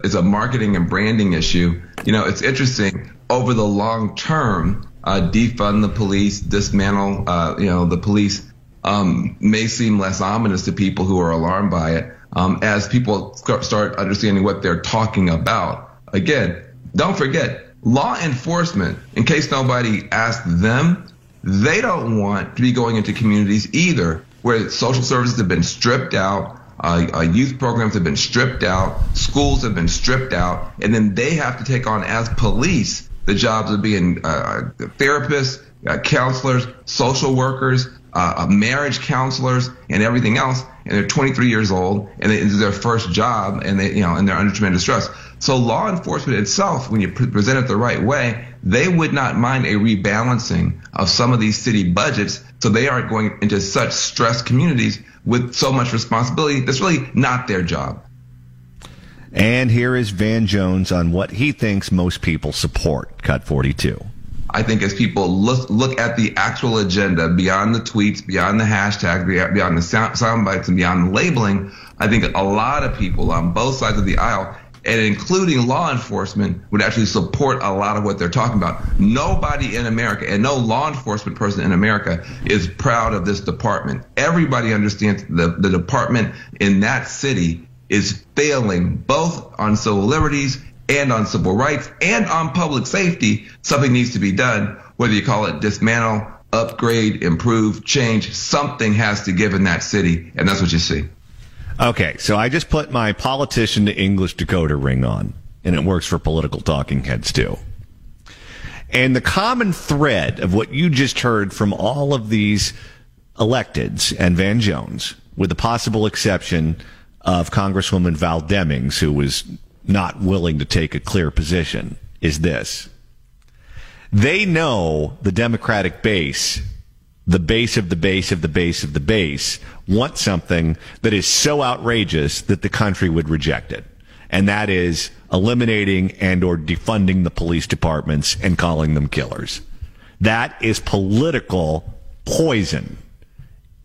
It's 0.04 0.14
a 0.14 0.22
marketing 0.22 0.76
and 0.76 0.90
branding 0.90 1.34
issue. 1.34 1.82
You 2.06 2.12
know, 2.12 2.26
it's 2.26 2.42
interesting. 2.42 3.12
Over 3.30 3.54
the 3.54 3.66
long 3.66 4.16
term, 4.16 4.92
uh, 5.04 5.30
defund 5.32 5.82
the 5.82 5.90
police, 5.90 6.40
dismantle, 6.40 7.28
uh, 7.28 7.58
you 7.58 7.66
know, 7.66 7.86
the 7.86 7.98
police 7.98 8.46
um, 8.84 9.36
may 9.40 9.68
seem 9.68 10.00
less 10.00 10.22
ominous 10.22 10.66
to 10.66 10.72
people 10.72 11.06
who 11.06 11.20
are 11.20 11.32
alarmed 11.32 11.72
by 11.72 11.96
it. 11.96 12.14
Um, 12.34 12.60
as 12.62 12.88
people 12.88 13.34
start 13.36 13.96
understanding 13.96 14.44
what 14.44 14.62
they're 14.62 14.82
talking 14.82 15.30
about. 15.30 15.90
Again, 16.14 16.64
don't 16.96 17.18
forget, 17.18 17.70
law 17.82 18.16
enforcement, 18.20 19.00
in 19.16 19.24
case 19.24 19.50
nobody 19.50 20.08
asked 20.12 20.44
them, 20.46 21.08
they 21.44 21.82
don't 21.82 22.20
want 22.20 22.56
to 22.56 22.62
be 22.62 22.72
going 22.72 22.98
into 22.98 23.14
communities 23.14 23.74
either 23.74 24.26
where 24.42 24.70
social 24.70 25.04
services 25.04 25.38
have 25.38 25.48
been 25.48 25.64
stripped 25.64 26.14
out, 26.14 26.60
uh, 26.80 27.08
uh, 27.14 27.22
youth 27.22 27.60
programs 27.60 27.94
have 27.94 28.04
been 28.04 28.16
stripped 28.16 28.64
out, 28.64 29.00
schools 29.14 29.64
have 29.64 29.76
been 29.76 29.88
stripped 29.88 30.34
out, 30.34 30.72
and 30.82 30.94
then 30.94 31.14
they 31.16 31.36
have 31.36 31.58
to 31.58 31.66
take 31.66 31.88
on 31.88 32.04
as 32.04 32.30
police 32.30 33.10
the 33.26 33.34
jobs 33.36 33.72
of 33.72 33.82
being 33.82 34.26
uh, 34.26 34.72
therapists, 34.98 35.64
uh, 35.88 35.98
counselors, 36.00 36.66
social 36.86 37.36
workers, 37.36 37.88
uh, 38.14 38.34
uh, 38.38 38.48
marriage 38.48 39.02
counselors, 39.02 39.70
and 39.90 40.02
everything 40.02 40.38
else. 40.38 40.64
And 40.86 40.96
they're 40.96 41.08
23 41.08 41.48
years 41.48 41.70
old, 41.70 42.10
and 42.20 42.32
they, 42.32 42.38
it's 42.38 42.58
their 42.58 42.72
first 42.72 43.12
job, 43.12 43.62
and 43.64 43.80
they, 43.80 43.94
you 43.94 44.02
know, 44.02 44.16
and 44.16 44.28
they're 44.28 44.36
under 44.36 44.54
tremendous 44.54 44.82
stress. 44.82 45.10
So 45.40 45.56
law 45.56 45.90
enforcement 45.90 46.40
itself, 46.40 46.90
when 46.90 47.02
you 47.02 47.12
pre- 47.12 47.28
present 47.28 47.58
it 47.58 47.68
the 47.68 47.78
right 47.78 48.02
way, 48.02 48.46
they 48.62 48.88
would 48.88 49.14
not 49.14 49.38
mind 49.38 49.66
a 49.66 49.76
rebalancing 49.76 50.82
of 50.94 51.10
some 51.10 51.32
of 51.32 51.40
these 51.40 51.58
city 51.58 51.92
budgets 51.92 52.44
so 52.60 52.70
they 52.70 52.90
aren't 52.90 53.10
going 53.10 53.38
into 53.42 53.62
such 53.62 53.94
stressed 53.94 54.46
communities 54.46 55.02
with 55.26 55.54
so 55.54 55.72
much 55.72 55.94
responsibility 55.94 56.62
that's 56.62 56.82
really 56.82 57.10
not 57.14 57.48
their 57.48 57.62
job. 57.62 58.04
And 59.32 59.70
here 59.70 59.96
is 59.96 60.10
Van 60.10 60.48
Jones 60.48 60.92
on 60.92 61.12
what 61.12 61.32
he 61.32 61.52
thinks 61.52 61.92
most 61.92 62.22
people 62.22 62.52
support. 62.52 63.22
Cut 63.22 63.44
42. 63.44 64.04
I 64.52 64.64
think 64.64 64.82
as 64.82 64.96
people 64.96 65.28
look 65.28 65.70
look 65.70 66.00
at 66.00 66.18
the 66.18 66.34
actual 66.36 66.80
agenda 66.80 67.30
beyond 67.30 67.76
the 67.76 67.80
tweets, 67.80 68.26
beyond 68.26 68.60
the 68.60 68.64
hashtag, 68.64 69.28
beyond 69.54 69.78
the 69.78 69.82
sound, 69.84 70.18
sound 70.18 70.44
bites, 70.44 70.68
and 70.68 70.76
beyond 70.76 71.08
the 71.08 71.12
labeling, 71.12 71.72
I 72.00 72.08
think 72.08 72.36
a 72.36 72.42
lot 72.42 72.84
of 72.84 72.98
people 72.98 73.32
on 73.32 73.54
both 73.54 73.76
sides 73.76 74.00
of 74.00 74.06
the 74.06 74.18
aisle 74.18 74.58
and 74.90 75.00
including 75.00 75.68
law 75.68 75.92
enforcement 75.92 76.64
would 76.72 76.82
actually 76.82 77.06
support 77.06 77.62
a 77.62 77.72
lot 77.72 77.96
of 77.96 78.04
what 78.04 78.18
they're 78.18 78.28
talking 78.28 78.58
about. 78.58 79.00
Nobody 79.00 79.76
in 79.76 79.86
America 79.86 80.28
and 80.28 80.42
no 80.42 80.56
law 80.56 80.88
enforcement 80.88 81.38
person 81.38 81.64
in 81.64 81.72
America 81.72 82.26
is 82.44 82.68
proud 82.68 83.14
of 83.14 83.24
this 83.24 83.40
department. 83.40 84.04
Everybody 84.18 84.74
understands 84.74 85.24
the, 85.30 85.56
the 85.60 85.70
department 85.70 86.34
in 86.60 86.80
that 86.80 87.08
city 87.08 87.70
is 87.88 88.26
failing 88.36 88.96
both 88.96 89.60
on 89.60 89.76
civil 89.76 90.02
liberties 90.02 90.60
and 90.90 91.14
on 91.14 91.28
civil 91.28 91.56
rights 91.56 91.92
and 92.02 92.26
on 92.26 92.54
public 92.54 92.88
safety. 92.88 93.48
Something 93.62 93.94
needs 93.94 94.14
to 94.14 94.20
be 94.20 94.32
done, 94.32 94.82
whether 94.98 95.14
you 95.14 95.22
call 95.22 95.46
it 95.46 95.62
dismantle, 95.62 96.26
upgrade, 96.52 97.22
improve, 97.22 97.86
change, 97.86 98.34
something 98.34 98.96
has 98.96 99.26
to 99.26 99.34
give 99.34 99.54
in 99.54 99.66
that 99.66 99.84
city. 99.84 100.32
And 100.36 100.50
that's 100.50 100.62
what 100.62 100.72
you 100.72 100.80
see. 100.80 101.10
Okay, 101.80 102.18
so 102.18 102.36
I 102.36 102.50
just 102.50 102.70
put 102.70 102.92
my 102.92 103.14
politician 103.14 103.86
to 103.86 103.96
English 103.96 104.36
decoder 104.36 104.82
ring 104.82 105.06
on, 105.06 105.34
and 105.64 105.76
it 105.76 105.84
works 105.86 106.06
for 106.06 106.20
political 106.20 106.60
talking 106.60 107.06
heads 107.06 107.32
too. 107.32 107.58
And 108.90 109.16
the 109.16 109.22
common 109.22 109.72
thread 109.72 110.42
of 110.42 110.54
what 110.54 110.74
you 110.74 110.90
just 110.90 111.20
heard 111.20 111.54
from 111.54 111.72
all 111.74 112.14
of 112.14 112.30
these 112.30 112.74
electeds 113.38 114.14
and 114.20 114.36
Van 114.36 114.60
Jones, 114.60 115.16
with 115.38 115.50
the 115.50 115.56
possible 115.56 116.06
exception 116.06 116.76
of 117.22 117.50
Congresswoman 117.50 118.18
Val 118.18 118.42
Demings, 118.42 119.00
who 119.00 119.14
was 119.14 119.46
not 119.86 120.20
willing 120.20 120.60
to 120.60 120.66
take 120.66 120.96
a 120.96 121.00
clear 121.00 121.32
position, 121.32 121.98
is 122.20 122.42
this. 122.42 122.90
They 124.12 124.46
know 124.46 125.18
the 125.22 125.32
Democratic 125.32 126.02
base 126.02 126.62
the 127.30 127.40
base 127.40 127.78
of 127.78 127.90
the 127.90 127.96
base 127.96 128.32
of 128.32 128.42
the 128.42 128.48
base 128.48 128.84
of 128.84 128.94
the 128.94 129.00
base 129.00 129.60
want 129.88 130.18
something 130.18 130.76
that 131.04 131.14
is 131.14 131.28
so 131.28 131.62
outrageous 131.62 132.42
that 132.42 132.64
the 132.64 132.70
country 132.70 133.08
would 133.08 133.30
reject 133.30 133.72
it. 133.72 133.86
And 134.32 134.50
that 134.50 134.68
is 134.68 135.12
eliminating 135.32 136.14
and 136.14 136.44
or 136.44 136.58
defunding 136.58 137.24
the 137.24 137.30
police 137.30 137.68
departments 137.68 138.36
and 138.42 138.58
calling 138.58 138.96
them 138.96 139.08
killers. 139.08 139.62
That 140.20 140.60
is 140.60 140.80
political 140.80 141.94
poison. 142.26 142.98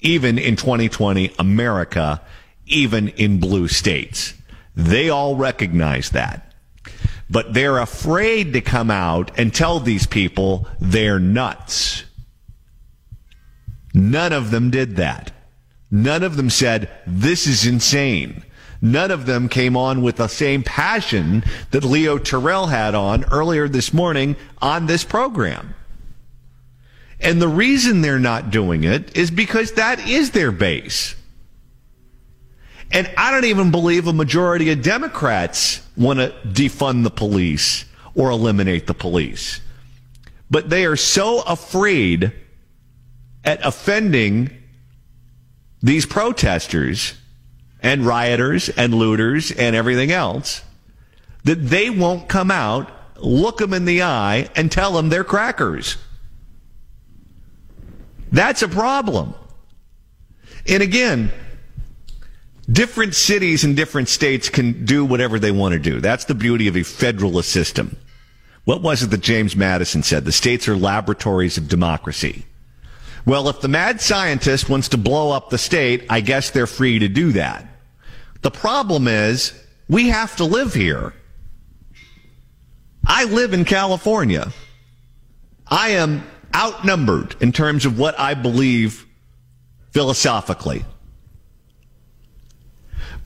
Even 0.00 0.38
in 0.38 0.56
2020 0.56 1.34
America, 1.38 2.22
even 2.64 3.08
in 3.08 3.40
blue 3.40 3.68
states. 3.68 4.32
They 4.74 5.10
all 5.10 5.36
recognize 5.36 6.08
that. 6.10 6.50
But 7.28 7.52
they're 7.52 7.78
afraid 7.78 8.54
to 8.54 8.62
come 8.62 8.90
out 8.90 9.38
and 9.38 9.54
tell 9.54 9.80
these 9.80 10.06
people 10.06 10.66
they're 10.80 11.20
nuts 11.20 12.04
None 13.94 14.32
of 14.32 14.50
them 14.50 14.70
did 14.70 14.96
that. 14.96 15.30
None 15.90 16.24
of 16.24 16.36
them 16.36 16.50
said, 16.50 16.90
this 17.06 17.46
is 17.46 17.64
insane. 17.64 18.42
None 18.82 19.12
of 19.12 19.24
them 19.24 19.48
came 19.48 19.76
on 19.76 20.02
with 20.02 20.16
the 20.16 20.26
same 20.26 20.64
passion 20.64 21.44
that 21.70 21.84
Leo 21.84 22.18
Terrell 22.18 22.66
had 22.66 22.94
on 22.94 23.24
earlier 23.32 23.68
this 23.68 23.94
morning 23.94 24.36
on 24.60 24.86
this 24.86 25.04
program. 25.04 25.74
And 27.20 27.40
the 27.40 27.48
reason 27.48 28.02
they're 28.02 28.18
not 28.18 28.50
doing 28.50 28.84
it 28.84 29.16
is 29.16 29.30
because 29.30 29.72
that 29.72 30.06
is 30.06 30.32
their 30.32 30.52
base. 30.52 31.14
And 32.90 33.10
I 33.16 33.30
don't 33.30 33.46
even 33.46 33.70
believe 33.70 34.06
a 34.06 34.12
majority 34.12 34.70
of 34.70 34.82
Democrats 34.82 35.80
want 35.96 36.18
to 36.18 36.34
defund 36.44 37.04
the 37.04 37.10
police 37.10 37.84
or 38.14 38.30
eliminate 38.30 38.86
the 38.86 38.94
police. 38.94 39.60
But 40.50 40.68
they 40.68 40.84
are 40.84 40.96
so 40.96 41.40
afraid 41.42 42.32
at 43.44 43.64
offending 43.64 44.50
these 45.82 46.06
protesters 46.06 47.14
and 47.80 48.06
rioters 48.06 48.70
and 48.70 48.94
looters 48.94 49.50
and 49.50 49.76
everything 49.76 50.10
else 50.10 50.62
that 51.44 51.56
they 51.56 51.90
won't 51.90 52.28
come 52.28 52.50
out, 52.50 52.90
look 53.18 53.58
them 53.58 53.74
in 53.74 53.84
the 53.84 54.02
eye, 54.02 54.48
and 54.56 54.72
tell 54.72 54.92
them 54.92 55.10
they're 55.10 55.24
crackers. 55.24 55.98
That's 58.32 58.62
a 58.62 58.68
problem. 58.68 59.34
And 60.66 60.82
again, 60.82 61.30
different 62.70 63.14
cities 63.14 63.62
and 63.64 63.76
different 63.76 64.08
states 64.08 64.48
can 64.48 64.86
do 64.86 65.04
whatever 65.04 65.38
they 65.38 65.52
want 65.52 65.74
to 65.74 65.78
do. 65.78 66.00
That's 66.00 66.24
the 66.24 66.34
beauty 66.34 66.66
of 66.66 66.76
a 66.76 66.82
federalist 66.82 67.50
system. 67.50 67.96
What 68.64 68.80
was 68.80 69.02
it 69.02 69.10
that 69.10 69.20
James 69.20 69.54
Madison 69.54 70.02
said? 70.02 70.24
The 70.24 70.32
states 70.32 70.66
are 70.68 70.76
laboratories 70.76 71.58
of 71.58 71.68
democracy. 71.68 72.46
Well, 73.26 73.48
if 73.48 73.60
the 73.60 73.68
mad 73.68 74.00
scientist 74.00 74.68
wants 74.68 74.90
to 74.90 74.98
blow 74.98 75.30
up 75.30 75.48
the 75.48 75.58
state, 75.58 76.04
I 76.10 76.20
guess 76.20 76.50
they're 76.50 76.66
free 76.66 76.98
to 76.98 77.08
do 77.08 77.32
that. 77.32 77.66
The 78.42 78.50
problem 78.50 79.08
is 79.08 79.58
we 79.88 80.08
have 80.08 80.36
to 80.36 80.44
live 80.44 80.74
here. 80.74 81.14
I 83.06 83.24
live 83.24 83.54
in 83.54 83.64
California. 83.64 84.52
I 85.66 85.90
am 85.90 86.22
outnumbered 86.54 87.36
in 87.40 87.52
terms 87.52 87.86
of 87.86 87.98
what 87.98 88.18
I 88.18 88.34
believe 88.34 89.06
philosophically. 89.92 90.84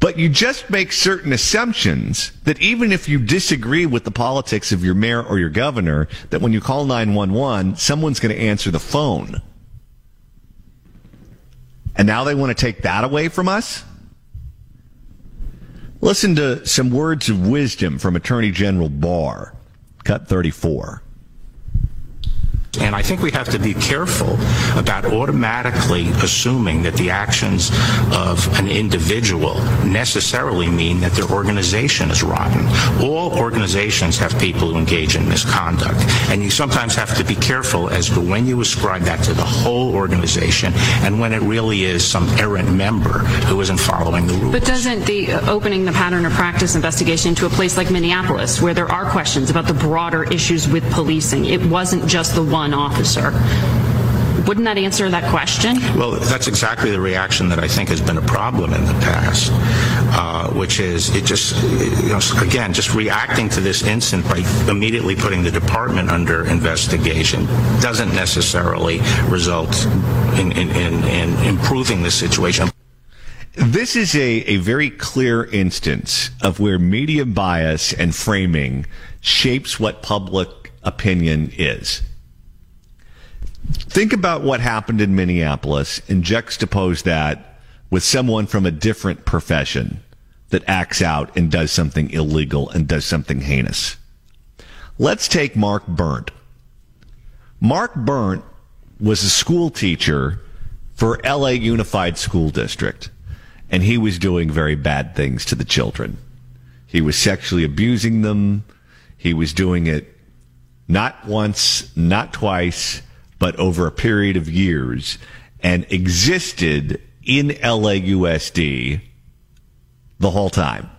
But 0.01 0.17
you 0.17 0.29
just 0.29 0.71
make 0.71 0.93
certain 0.93 1.33
assumptions 1.33 2.31
that 2.45 2.61
even 2.61 2.93
if 2.93 3.09
you 3.09 3.19
disagree 3.19 3.85
with 3.85 4.05
the 4.05 4.13
politics 4.13 4.71
of 4.71 4.85
your 4.85 4.95
mayor 4.95 5.23
or 5.23 5.41
your 5.41 5.51
governor, 5.51 6.07
that 6.31 6.41
when 6.41 6.53
you 6.53 6.61
call 6.61 6.85
911, 6.85 7.77
someone's 7.77 8.21
going 8.21 8.35
to 8.35 8.41
answer 8.41 8.71
the 8.71 8.79
phone. 8.79 9.43
And 11.99 12.07
now 12.07 12.23
they 12.25 12.35
want 12.37 12.57
to 12.57 12.61
take 12.61 12.83
that 12.83 13.03
away 13.03 13.29
from 13.29 13.49
us? 13.49 13.85
Listen 16.01 16.37
to 16.37 16.65
some 16.65 16.91
words 16.91 17.29
of 17.29 17.49
wisdom 17.49 17.99
from 17.99 18.15
Attorney 18.15 18.53
General 18.53 18.89
Barr, 18.89 19.53
cut 20.05 20.29
34. 20.29 21.03
And 22.81 22.95
I 22.95 23.03
think 23.03 23.23
we 23.23 23.31
have 23.33 23.49
to 23.49 23.59
be 23.59 23.73
careful 23.73 24.39
about 24.77 25.07
automatically 25.07 26.09
assuming 26.23 26.83
that 26.83 26.95
the 26.95 27.11
actions 27.11 27.71
of 28.13 28.47
an 28.59 28.69
individual 28.69 29.55
necessarily 29.85 30.69
mean 30.69 31.01
that 31.01 31.13
their 31.13 31.29
organization 31.31 32.11
is 32.11 32.23
rotten. 32.23 32.67
All 33.03 33.33
organizations 33.39 34.19
have 34.19 34.39
people 34.39 34.71
who 34.71 34.79
engage 34.79 35.17
in 35.17 35.27
misconduct. 35.29 35.99
And 36.29 36.43
you 36.43 36.51
sometimes 36.51 36.95
have 36.95 37.17
to 37.17 37.25
be 37.25 37.35
careful 37.35 37.89
as 37.89 38.11
to 38.11 38.21
when 38.21 38.47
you 38.47 38.61
ascribe 38.61 39.03
that 39.03 39.25
to 39.25 39.33
the 39.33 39.45
whole 39.45 39.95
organization 39.95 40.73
and 41.03 41.19
when 41.19 41.33
it 41.33 41.41
really 41.41 41.85
is 41.85 42.07
some 42.07 42.29
errant 42.39 42.71
member 42.71 43.21
who 43.49 43.61
isn't 43.63 43.81
following 43.81 44.27
the 44.27 44.35
rules. 44.35 44.53
But 44.53 44.67
doesn't 44.67 45.07
the 45.07 45.33
uh, 45.33 45.51
opening 45.51 45.87
the 45.87 45.93
pattern 45.93 46.27
or 46.27 46.31
practice 46.31 46.75
investigation 46.75 47.35
to 47.37 47.47
a 47.47 47.51
place 47.51 47.79
like 47.79 47.91
Minneapolis, 47.91 48.61
where 48.61 48.75
there 48.75 48.91
are 48.91 49.09
questions 49.11 49.49
about 49.49 49.67
the 49.67 49.75
broader 49.75 50.25
issues 50.25 50.69
with 50.69 50.89
policing, 50.93 51.47
it 51.47 51.65
wasn't 51.65 52.07
just 52.07 52.35
the 52.35 52.43
one 52.43 52.58
officer. 52.75 53.33
Wouldn't 54.47 54.65
that 54.65 54.79
answer 54.79 55.11
that 55.11 55.29
question? 55.31 55.77
Well, 55.95 56.13
that's 56.13 56.47
exactly 56.47 56.91
the 56.91 57.01
reaction 57.01 57.51
that 57.51 57.59
I 57.59 57.69
think 57.69 57.91
has 57.91 58.01
been 58.01 58.17
a 58.17 58.23
problem 58.23 58.73
in 58.73 58.85
the 58.87 58.95
past, 58.95 59.51
uh, 60.17 60.49
which 60.55 60.81
is 60.81 61.15
it 61.15 61.27
just, 61.27 61.55
you 62.03 62.09
know, 62.09 62.21
again, 62.41 62.73
just 62.73 62.95
reacting 62.95 63.51
to 63.51 63.61
this 63.61 63.83
incident 63.83 64.27
by 64.27 64.39
immediately 64.71 65.15
putting 65.15 65.43
the 65.43 65.51
department 65.51 66.09
under 66.09 66.47
investigation 66.47 67.45
doesn't 67.83 68.15
necessarily 68.15 69.01
result 69.29 69.85
in, 70.39 70.53
in, 70.53 70.71
in, 70.71 71.05
in 71.05 71.37
improving 71.47 72.03
the 72.03 72.11
situation. 72.11 72.71
This 73.53 73.97
is 73.97 74.15
a, 74.15 74.21
a 74.47 74.57
very 74.57 74.89
clear 74.89 75.45
instance 75.45 76.31
of 76.41 76.59
where 76.59 76.79
media 76.79 77.27
bias 77.27 77.93
and 77.93 78.15
framing 78.15 78.87
shapes 79.21 79.79
what 79.79 80.01
public 80.01 80.73
opinion 80.85 81.53
is. 81.59 82.03
Think 83.71 84.13
about 84.13 84.43
what 84.43 84.61
happened 84.61 85.01
in 85.01 85.15
Minneapolis 85.15 86.01
and 86.09 86.25
juxtapose 86.25 87.03
that 87.03 87.61
with 87.91 88.03
someone 88.03 88.47
from 88.47 88.65
a 88.65 88.71
different 88.71 89.25
profession 89.25 90.03
that 90.51 90.65
acts 90.67 91.03
out 91.03 91.37
and 91.37 91.51
does 91.51 91.71
something 91.71 92.11
illegal 92.11 92.71
and 92.71 92.89
does 92.89 93.05
something 93.05 93.43
heinous. 93.43 93.97
Let's 94.99 95.29
take 95.29 95.55
Mark 95.55 95.87
Berndt. 95.87 96.31
Mark 97.61 97.95
Berndt 97.95 98.43
was 99.01 99.23
a 99.23 99.31
school 99.31 99.71
teacher 99.71 100.41
for 100.95 101.21
LA 101.25 101.49
Unified 101.51 102.17
School 102.19 102.51
District, 102.51 103.11
and 103.71 103.83
he 103.83 103.99
was 103.99 104.19
doing 104.19 104.51
very 104.51 104.75
bad 104.75 105.15
things 105.15 105.45
to 105.47 105.55
the 105.55 105.65
children. 105.65 106.17
He 106.87 107.01
was 107.01 107.17
sexually 107.17 107.65
abusing 107.65 108.23
them. 108.23 108.65
He 109.17 109.35
was 109.35 109.53
doing 109.53 109.87
it 109.87 110.17
not 110.89 111.27
once, 111.27 111.95
not 111.97 112.33
twice, 112.33 113.03
but 113.39 113.57
over 113.57 113.87
a 113.87 113.93
period 113.93 114.37
of 114.37 114.49
years 114.49 115.19
and 115.61 115.87
existed 115.91 117.01
in 117.23 117.49
LAUSD 117.49 119.01
the 120.19 120.31
whole 120.31 120.51
time. 120.51 120.91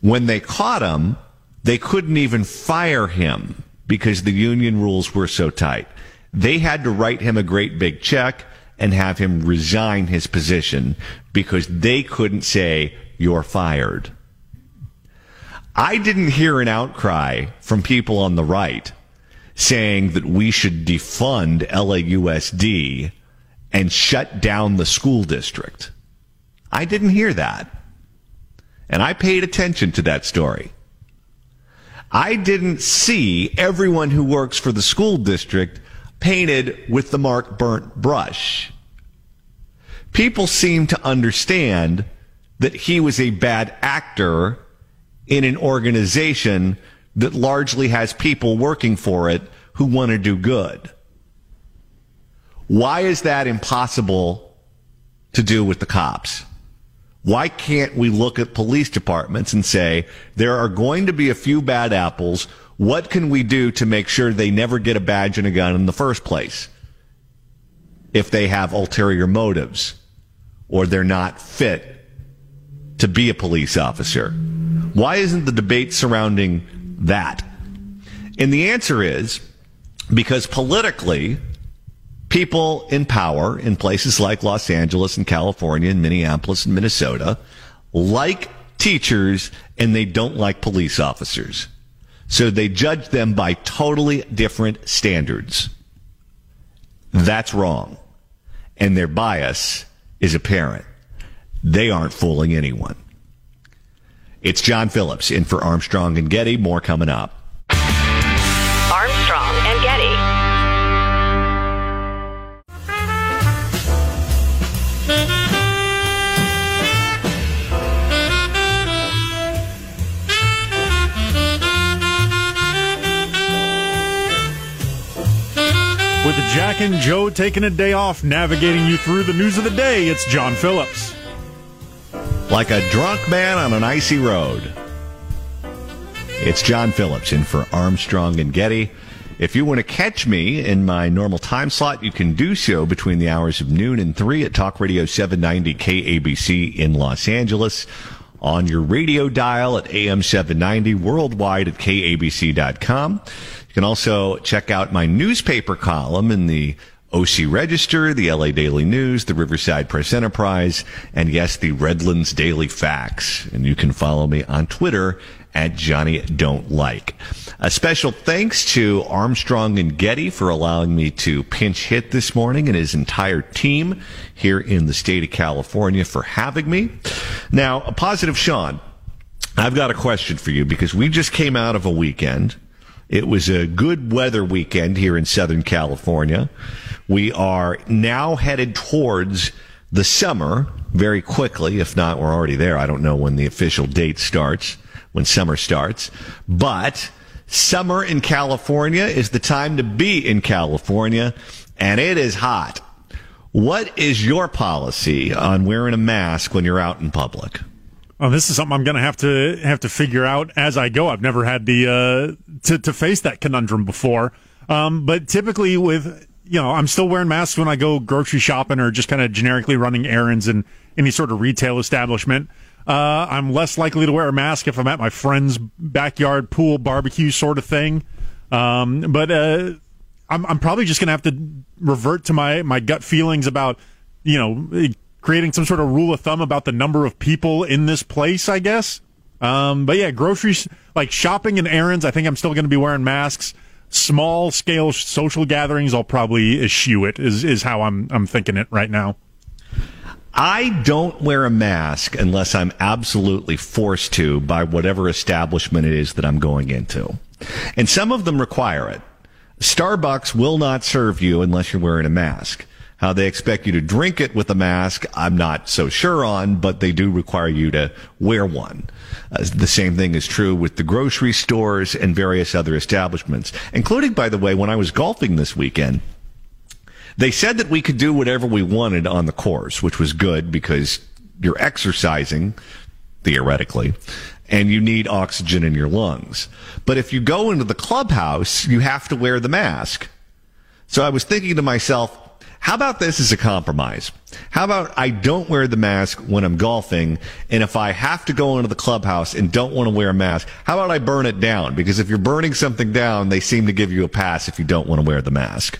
When 0.00 0.26
they 0.26 0.40
caught 0.40 0.82
him, 0.82 1.16
they 1.62 1.78
couldn't 1.78 2.16
even 2.16 2.44
fire 2.44 3.06
him 3.06 3.62
because 3.86 4.22
the 4.22 4.32
union 4.32 4.80
rules 4.80 5.14
were 5.14 5.26
so 5.26 5.50
tight. 5.50 5.88
They 6.32 6.58
had 6.58 6.84
to 6.84 6.90
write 6.90 7.20
him 7.20 7.36
a 7.36 7.42
great 7.42 7.78
big 7.78 8.00
check 8.00 8.44
and 8.78 8.92
have 8.92 9.18
him 9.18 9.46
resign 9.46 10.08
his 10.08 10.26
position 10.26 10.96
because 11.32 11.66
they 11.68 12.02
couldn't 12.02 12.42
say, 12.42 12.94
you're 13.18 13.42
fired. 13.42 14.10
I 15.76 15.98
didn't 15.98 16.32
hear 16.32 16.60
an 16.60 16.68
outcry 16.68 17.46
from 17.60 17.82
people 17.82 18.18
on 18.18 18.34
the 18.34 18.44
right 18.44 18.90
saying 19.54 20.10
that 20.10 20.24
we 20.24 20.50
should 20.50 20.84
defund 20.84 21.68
LAUSD 21.68 23.12
and 23.72 23.92
shut 23.92 24.40
down 24.40 24.76
the 24.76 24.86
school 24.86 25.24
district. 25.24 25.90
I 26.70 26.84
didn't 26.84 27.10
hear 27.10 27.32
that. 27.34 27.70
And 28.88 29.02
I 29.02 29.12
paid 29.12 29.44
attention 29.44 29.92
to 29.92 30.02
that 30.02 30.24
story. 30.24 30.72
I 32.10 32.36
didn't 32.36 32.80
see 32.80 33.52
everyone 33.58 34.10
who 34.10 34.22
works 34.22 34.58
for 34.58 34.70
the 34.70 34.82
school 34.82 35.16
district 35.16 35.80
painted 36.20 36.88
with 36.88 37.10
the 37.10 37.18
Mark 37.18 37.58
Berndt 37.58 37.96
brush. 37.96 38.72
People 40.12 40.46
seem 40.46 40.86
to 40.86 41.04
understand 41.04 42.04
that 42.60 42.74
he 42.74 43.00
was 43.00 43.18
a 43.18 43.30
bad 43.30 43.74
actor 43.82 44.58
in 45.26 45.42
an 45.42 45.56
organization 45.56 46.78
that 47.16 47.34
largely 47.34 47.88
has 47.88 48.12
people 48.12 48.56
working 48.56 48.96
for 48.96 49.30
it 49.30 49.42
who 49.74 49.84
want 49.84 50.10
to 50.10 50.18
do 50.18 50.36
good. 50.36 50.90
Why 52.66 53.00
is 53.00 53.22
that 53.22 53.46
impossible 53.46 54.56
to 55.32 55.42
do 55.42 55.64
with 55.64 55.80
the 55.80 55.86
cops? 55.86 56.44
Why 57.22 57.48
can't 57.48 57.96
we 57.96 58.10
look 58.10 58.38
at 58.38 58.54
police 58.54 58.90
departments 58.90 59.52
and 59.52 59.64
say, 59.64 60.06
there 60.36 60.56
are 60.56 60.68
going 60.68 61.06
to 61.06 61.12
be 61.12 61.30
a 61.30 61.34
few 61.34 61.62
bad 61.62 61.92
apples. 61.92 62.44
What 62.76 63.10
can 63.10 63.30
we 63.30 63.42
do 63.42 63.70
to 63.72 63.86
make 63.86 64.08
sure 64.08 64.32
they 64.32 64.50
never 64.50 64.78
get 64.78 64.96
a 64.96 65.00
badge 65.00 65.38
and 65.38 65.46
a 65.46 65.50
gun 65.50 65.74
in 65.74 65.86
the 65.86 65.92
first 65.92 66.24
place? 66.24 66.68
If 68.12 68.30
they 68.30 68.48
have 68.48 68.72
ulterior 68.72 69.26
motives 69.26 69.94
or 70.68 70.86
they're 70.86 71.04
not 71.04 71.40
fit 71.40 71.96
to 72.98 73.08
be 73.08 73.30
a 73.30 73.34
police 73.34 73.76
officer. 73.76 74.30
Why 74.92 75.16
isn't 75.16 75.46
the 75.46 75.52
debate 75.52 75.92
surrounding 75.92 76.66
that? 76.98 77.44
And 78.38 78.52
the 78.52 78.70
answer 78.70 79.02
is 79.02 79.40
because 80.12 80.46
politically, 80.46 81.38
people 82.28 82.86
in 82.88 83.04
power 83.06 83.58
in 83.58 83.76
places 83.76 84.18
like 84.18 84.42
Los 84.42 84.68
Angeles 84.70 85.16
and 85.16 85.26
California 85.26 85.90
and 85.90 86.02
Minneapolis 86.02 86.66
and 86.66 86.74
Minnesota 86.74 87.38
like 87.92 88.50
teachers 88.78 89.50
and 89.78 89.94
they 89.94 90.04
don't 90.04 90.36
like 90.36 90.60
police 90.60 90.98
officers. 90.98 91.68
So 92.26 92.50
they 92.50 92.68
judge 92.68 93.10
them 93.10 93.34
by 93.34 93.54
totally 93.54 94.22
different 94.22 94.88
standards. 94.88 95.68
That's 97.12 97.54
wrong. 97.54 97.96
And 98.76 98.96
their 98.96 99.06
bias 99.06 99.84
is 100.18 100.34
apparent. 100.34 100.84
They 101.62 101.90
aren't 101.90 102.12
fooling 102.12 102.54
anyone. 102.54 102.96
It's 104.44 104.60
John 104.60 104.90
Phillips 104.90 105.30
in 105.30 105.44
for 105.44 105.64
Armstrong 105.64 106.18
and 106.18 106.28
Getty. 106.28 106.58
More 106.58 106.78
coming 106.78 107.08
up. 107.08 107.32
Armstrong 107.70 109.54
and 109.64 109.82
Getty. 109.82 110.10
With 126.26 126.36
Jack 126.52 126.82
and 126.82 126.96
Joe 126.96 127.30
taking 127.30 127.64
a 127.64 127.70
day 127.70 127.94
off, 127.94 128.22
navigating 128.22 128.86
you 128.86 128.98
through 128.98 129.22
the 129.22 129.32
news 129.32 129.56
of 129.56 129.64
the 129.64 129.70
day, 129.70 130.08
it's 130.08 130.26
John 130.26 130.54
Phillips. 130.54 131.14
Like 132.54 132.70
a 132.70 132.88
drunk 132.90 133.28
man 133.28 133.58
on 133.58 133.72
an 133.72 133.82
icy 133.82 134.16
road. 134.18 134.62
It's 136.28 136.62
John 136.62 136.92
Phillips 136.92 137.32
in 137.32 137.42
for 137.42 137.66
Armstrong 137.72 138.38
and 138.38 138.52
Getty. 138.52 138.92
If 139.40 139.56
you 139.56 139.64
want 139.64 139.78
to 139.78 139.82
catch 139.82 140.28
me 140.28 140.64
in 140.64 140.86
my 140.86 141.08
normal 141.08 141.40
time 141.40 141.68
slot, 141.68 142.04
you 142.04 142.12
can 142.12 142.34
do 142.34 142.54
so 142.54 142.86
between 142.86 143.18
the 143.18 143.28
hours 143.28 143.60
of 143.60 143.72
noon 143.72 143.98
and 143.98 144.16
3 144.16 144.44
at 144.44 144.54
Talk 144.54 144.78
Radio 144.78 145.04
790 145.04 145.74
KABC 145.74 146.76
in 146.76 146.94
Los 146.94 147.26
Angeles, 147.26 147.88
on 148.40 148.68
your 148.68 148.82
radio 148.82 149.28
dial 149.28 149.76
at 149.76 149.92
AM 149.92 150.22
790, 150.22 150.94
worldwide 150.94 151.66
at 151.66 151.74
KABC.com. 151.74 153.14
You 153.14 153.74
can 153.74 153.82
also 153.82 154.36
check 154.36 154.70
out 154.70 154.92
my 154.92 155.06
newspaper 155.06 155.74
column 155.74 156.30
in 156.30 156.46
the 156.46 156.76
OC 157.14 157.46
Register, 157.46 158.12
the 158.12 158.32
LA 158.32 158.50
Daily 158.50 158.84
News, 158.84 159.26
the 159.26 159.34
Riverside 159.34 159.88
Press 159.88 160.12
Enterprise, 160.12 160.84
and 161.14 161.28
yes, 161.28 161.56
the 161.56 161.70
Redlands 161.70 162.32
Daily 162.32 162.66
Facts. 162.66 163.46
And 163.52 163.64
you 163.64 163.76
can 163.76 163.92
follow 163.92 164.26
me 164.26 164.42
on 164.44 164.66
Twitter 164.66 165.20
at 165.54 165.76
Johnny 165.76 166.22
Don't 166.22 166.72
Like. 166.72 167.14
A 167.60 167.70
special 167.70 168.10
thanks 168.10 168.64
to 168.74 169.04
Armstrong 169.04 169.78
and 169.78 169.96
Getty 169.96 170.28
for 170.28 170.48
allowing 170.48 170.96
me 170.96 171.12
to 171.12 171.44
pinch 171.44 171.86
hit 171.86 172.10
this 172.10 172.34
morning 172.34 172.66
and 172.66 172.76
his 172.76 172.94
entire 172.94 173.42
team 173.42 174.02
here 174.34 174.58
in 174.58 174.86
the 174.86 174.94
state 174.94 175.22
of 175.22 175.30
California 175.30 176.04
for 176.04 176.22
having 176.22 176.68
me. 176.68 176.90
Now, 177.52 177.82
a 177.82 177.92
positive 177.92 178.36
Sean, 178.36 178.80
I've 179.56 179.76
got 179.76 179.92
a 179.92 179.94
question 179.94 180.36
for 180.36 180.50
you 180.50 180.64
because 180.64 180.92
we 180.92 181.08
just 181.08 181.30
came 181.30 181.54
out 181.54 181.76
of 181.76 181.86
a 181.86 181.90
weekend. 181.90 182.56
It 183.08 183.28
was 183.28 183.48
a 183.48 183.68
good 183.68 184.12
weather 184.12 184.44
weekend 184.44 184.96
here 184.96 185.16
in 185.16 185.24
Southern 185.24 185.62
California. 185.62 186.50
We 187.08 187.32
are 187.32 187.78
now 187.86 188.36
headed 188.36 188.74
towards 188.74 189.52
the 189.92 190.04
summer 190.04 190.66
very 190.92 191.22
quickly. 191.22 191.80
If 191.80 191.96
not, 191.96 192.18
we're 192.18 192.32
already 192.32 192.56
there. 192.56 192.78
I 192.78 192.86
don't 192.86 193.02
know 193.02 193.16
when 193.16 193.36
the 193.36 193.46
official 193.46 193.86
date 193.86 194.18
starts, 194.18 194.76
when 195.12 195.24
summer 195.24 195.56
starts, 195.56 196.10
but 196.48 197.10
summer 197.46 198.02
in 198.02 198.20
California 198.20 199.04
is 199.04 199.30
the 199.30 199.38
time 199.38 199.76
to 199.76 199.82
be 199.82 200.26
in 200.26 200.40
California 200.40 201.34
and 201.76 202.00
it 202.00 202.18
is 202.18 202.36
hot. 202.36 202.80
What 203.52 203.96
is 203.98 204.24
your 204.24 204.48
policy 204.48 205.32
on 205.32 205.64
wearing 205.64 205.94
a 205.94 205.98
mask 205.98 206.54
when 206.54 206.64
you're 206.64 206.80
out 206.80 207.00
in 207.00 207.10
public? 207.10 207.60
Oh, 208.18 208.30
this 208.30 208.48
is 208.50 208.56
something 208.56 208.72
I'm 208.72 208.84
going 208.84 208.96
to 208.96 209.02
have 209.02 209.16
to 209.18 209.56
have 209.56 209.80
to 209.80 209.88
figure 209.88 210.24
out 210.24 210.50
as 210.56 210.76
I 210.76 210.88
go. 210.88 211.08
I've 211.08 211.20
never 211.20 211.44
had 211.44 211.66
the 211.66 211.86
uh, 212.40 212.60
to 212.64 212.78
to 212.78 212.92
face 212.92 213.20
that 213.20 213.40
conundrum 213.40 213.84
before. 213.84 214.32
Um, 214.68 215.04
but 215.04 215.28
typically, 215.28 215.76
with 215.76 216.26
you 216.44 216.60
know, 216.60 216.70
I'm 216.70 216.86
still 216.86 217.08
wearing 217.08 217.28
masks 217.28 217.56
when 217.56 217.68
I 217.68 217.76
go 217.76 217.98
grocery 217.98 218.38
shopping 218.38 218.78
or 218.78 218.90
just 218.90 219.08
kind 219.08 219.22
of 219.22 219.32
generically 219.32 219.76
running 219.76 220.06
errands 220.06 220.46
in 220.48 220.64
any 220.96 221.10
sort 221.10 221.32
of 221.32 221.40
retail 221.40 221.78
establishment. 221.78 222.50
Uh, 222.86 223.26
I'm 223.30 223.52
less 223.52 223.78
likely 223.78 224.04
to 224.04 224.12
wear 224.12 224.28
a 224.28 224.32
mask 224.32 224.68
if 224.68 224.78
I'm 224.78 224.86
at 224.86 224.98
my 224.98 225.08
friend's 225.08 225.56
backyard 225.56 226.50
pool 226.50 226.76
barbecue 226.78 227.30
sort 227.30 227.56
of 227.56 227.64
thing. 227.64 228.04
Um, 228.52 229.00
but 229.12 229.30
uh, 229.30 229.72
I'm, 230.28 230.44
I'm 230.46 230.58
probably 230.58 230.84
just 230.84 231.00
going 231.00 231.06
to 231.06 231.12
have 231.12 231.22
to 231.22 231.64
revert 231.80 232.24
to 232.26 232.34
my, 232.34 232.62
my 232.62 232.80
gut 232.80 233.02
feelings 233.02 233.46
about, 233.46 233.78
you 234.22 234.38
know, 234.38 234.88
creating 235.22 235.54
some 235.54 235.64
sort 235.64 235.80
of 235.80 235.90
rule 235.90 236.12
of 236.12 236.20
thumb 236.20 236.42
about 236.42 236.66
the 236.66 236.72
number 236.72 237.06
of 237.06 237.18
people 237.18 237.64
in 237.64 237.86
this 237.86 238.02
place, 238.02 238.48
I 238.48 238.58
guess. 238.58 239.00
Um, 239.40 239.86
but 239.86 239.96
yeah, 239.96 240.10
groceries, 240.10 240.68
like 240.94 241.10
shopping 241.10 241.58
and 241.58 241.66
errands, 241.66 242.04
I 242.04 242.10
think 242.10 242.26
I'm 242.26 242.36
still 242.36 242.52
going 242.52 242.64
to 242.64 242.68
be 242.68 242.76
wearing 242.76 243.02
masks. 243.02 243.54
Small 243.90 244.50
scale 244.50 244.92
social 244.92 245.44
gatherings, 245.44 245.94
I'll 245.94 246.04
probably 246.04 246.62
eschew 246.62 247.04
it, 247.04 247.18
is, 247.18 247.44
is 247.44 247.62
how 247.62 247.82
I'm, 247.82 248.08
I'm 248.10 248.26
thinking 248.26 248.56
it 248.56 248.66
right 248.70 248.90
now. 248.90 249.16
I 250.36 250.82
don't 250.82 251.20
wear 251.22 251.44
a 251.44 251.50
mask 251.50 252.16
unless 252.16 252.56
I'm 252.56 252.72
absolutely 252.80 253.56
forced 253.56 254.12
to 254.14 254.40
by 254.40 254.64
whatever 254.64 255.08
establishment 255.08 255.86
it 255.86 255.92
is 255.92 256.14
that 256.14 256.24
I'm 256.24 256.40
going 256.40 256.70
into. 256.70 257.18
And 257.76 257.88
some 257.88 258.10
of 258.10 258.24
them 258.24 258.40
require 258.40 258.88
it. 258.88 259.00
Starbucks 259.60 260.34
will 260.34 260.58
not 260.58 260.82
serve 260.82 261.22
you 261.22 261.40
unless 261.40 261.72
you're 261.72 261.80
wearing 261.80 262.06
a 262.06 262.10
mask. 262.10 262.66
How 263.04 263.12
they 263.12 263.26
expect 263.26 263.66
you 263.66 263.72
to 263.72 263.82
drink 263.82 264.18
it 264.18 264.34
with 264.34 264.48
a 264.48 264.54
mask, 264.54 265.04
I'm 265.12 265.36
not 265.36 265.68
so 265.68 265.90
sure 265.90 266.24
on, 266.24 266.56
but 266.56 266.80
they 266.80 266.90
do 266.90 267.10
require 267.10 267.48
you 267.48 267.70
to 267.72 267.92
wear 268.18 268.46
one. 268.46 268.88
Uh, 269.30 269.44
the 269.54 269.66
same 269.66 269.94
thing 269.94 270.14
is 270.14 270.26
true 270.26 270.54
with 270.54 270.76
the 270.76 270.84
grocery 270.84 271.34
stores 271.34 271.94
and 271.94 272.16
various 272.16 272.54
other 272.54 272.74
establishments, 272.74 273.52
including, 273.74 274.14
by 274.14 274.30
the 274.30 274.38
way, 274.38 274.54
when 274.54 274.70
I 274.70 274.76
was 274.76 274.90
golfing 274.90 275.36
this 275.36 275.54
weekend. 275.54 276.00
They 277.18 277.30
said 277.30 277.58
that 277.58 277.68
we 277.68 277.82
could 277.82 277.98
do 277.98 278.14
whatever 278.14 278.46
we 278.46 278.62
wanted 278.62 279.06
on 279.06 279.26
the 279.26 279.32
course, 279.32 279.82
which 279.82 279.98
was 279.98 280.14
good 280.14 280.50
because 280.50 280.98
you're 281.42 281.60
exercising, 281.62 282.54
theoretically, 283.22 283.92
and 284.48 284.70
you 284.70 284.80
need 284.80 285.08
oxygen 285.08 285.62
in 285.62 285.74
your 285.74 285.88
lungs. 285.88 286.48
But 286.86 286.96
if 286.96 287.12
you 287.12 287.20
go 287.20 287.50
into 287.50 287.64
the 287.64 287.74
clubhouse, 287.74 288.66
you 288.66 288.80
have 288.80 289.08
to 289.08 289.14
wear 289.14 289.40
the 289.40 289.50
mask. 289.50 290.08
So 290.86 291.04
I 291.04 291.10
was 291.10 291.24
thinking 291.24 291.56
to 291.56 291.62
myself, 291.62 292.23
how 292.64 292.76
about 292.76 292.98
this 292.98 293.20
as 293.20 293.30
a 293.30 293.36
compromise? 293.36 294.10
How 294.50 294.64
about 294.64 294.94
I 294.96 295.10
don't 295.10 295.50
wear 295.50 295.68
the 295.68 295.76
mask 295.76 296.18
when 296.20 296.44
I'm 296.44 296.56
golfing, 296.56 297.18
and 297.50 297.62
if 297.62 297.76
I 297.76 297.92
have 297.92 298.24
to 298.24 298.32
go 298.32 298.56
into 298.56 298.68
the 298.68 298.74
clubhouse 298.74 299.34
and 299.34 299.52
don't 299.52 299.74
want 299.74 299.86
to 299.86 299.94
wear 299.94 300.08
a 300.08 300.14
mask, 300.14 300.48
how 300.64 300.78
about 300.78 300.90
I 300.90 300.98
burn 300.98 301.26
it 301.26 301.40
down? 301.40 301.74
Because 301.74 301.98
if 301.98 302.08
you're 302.08 302.16
burning 302.16 302.54
something 302.54 302.90
down, 302.90 303.28
they 303.28 303.38
seem 303.38 303.66
to 303.66 303.74
give 303.74 303.92
you 303.92 304.02
a 304.02 304.08
pass 304.08 304.48
if 304.48 304.58
you 304.58 304.64
don't 304.64 304.88
want 304.88 304.98
to 304.98 305.06
wear 305.06 305.20
the 305.20 305.30
mask. 305.30 305.78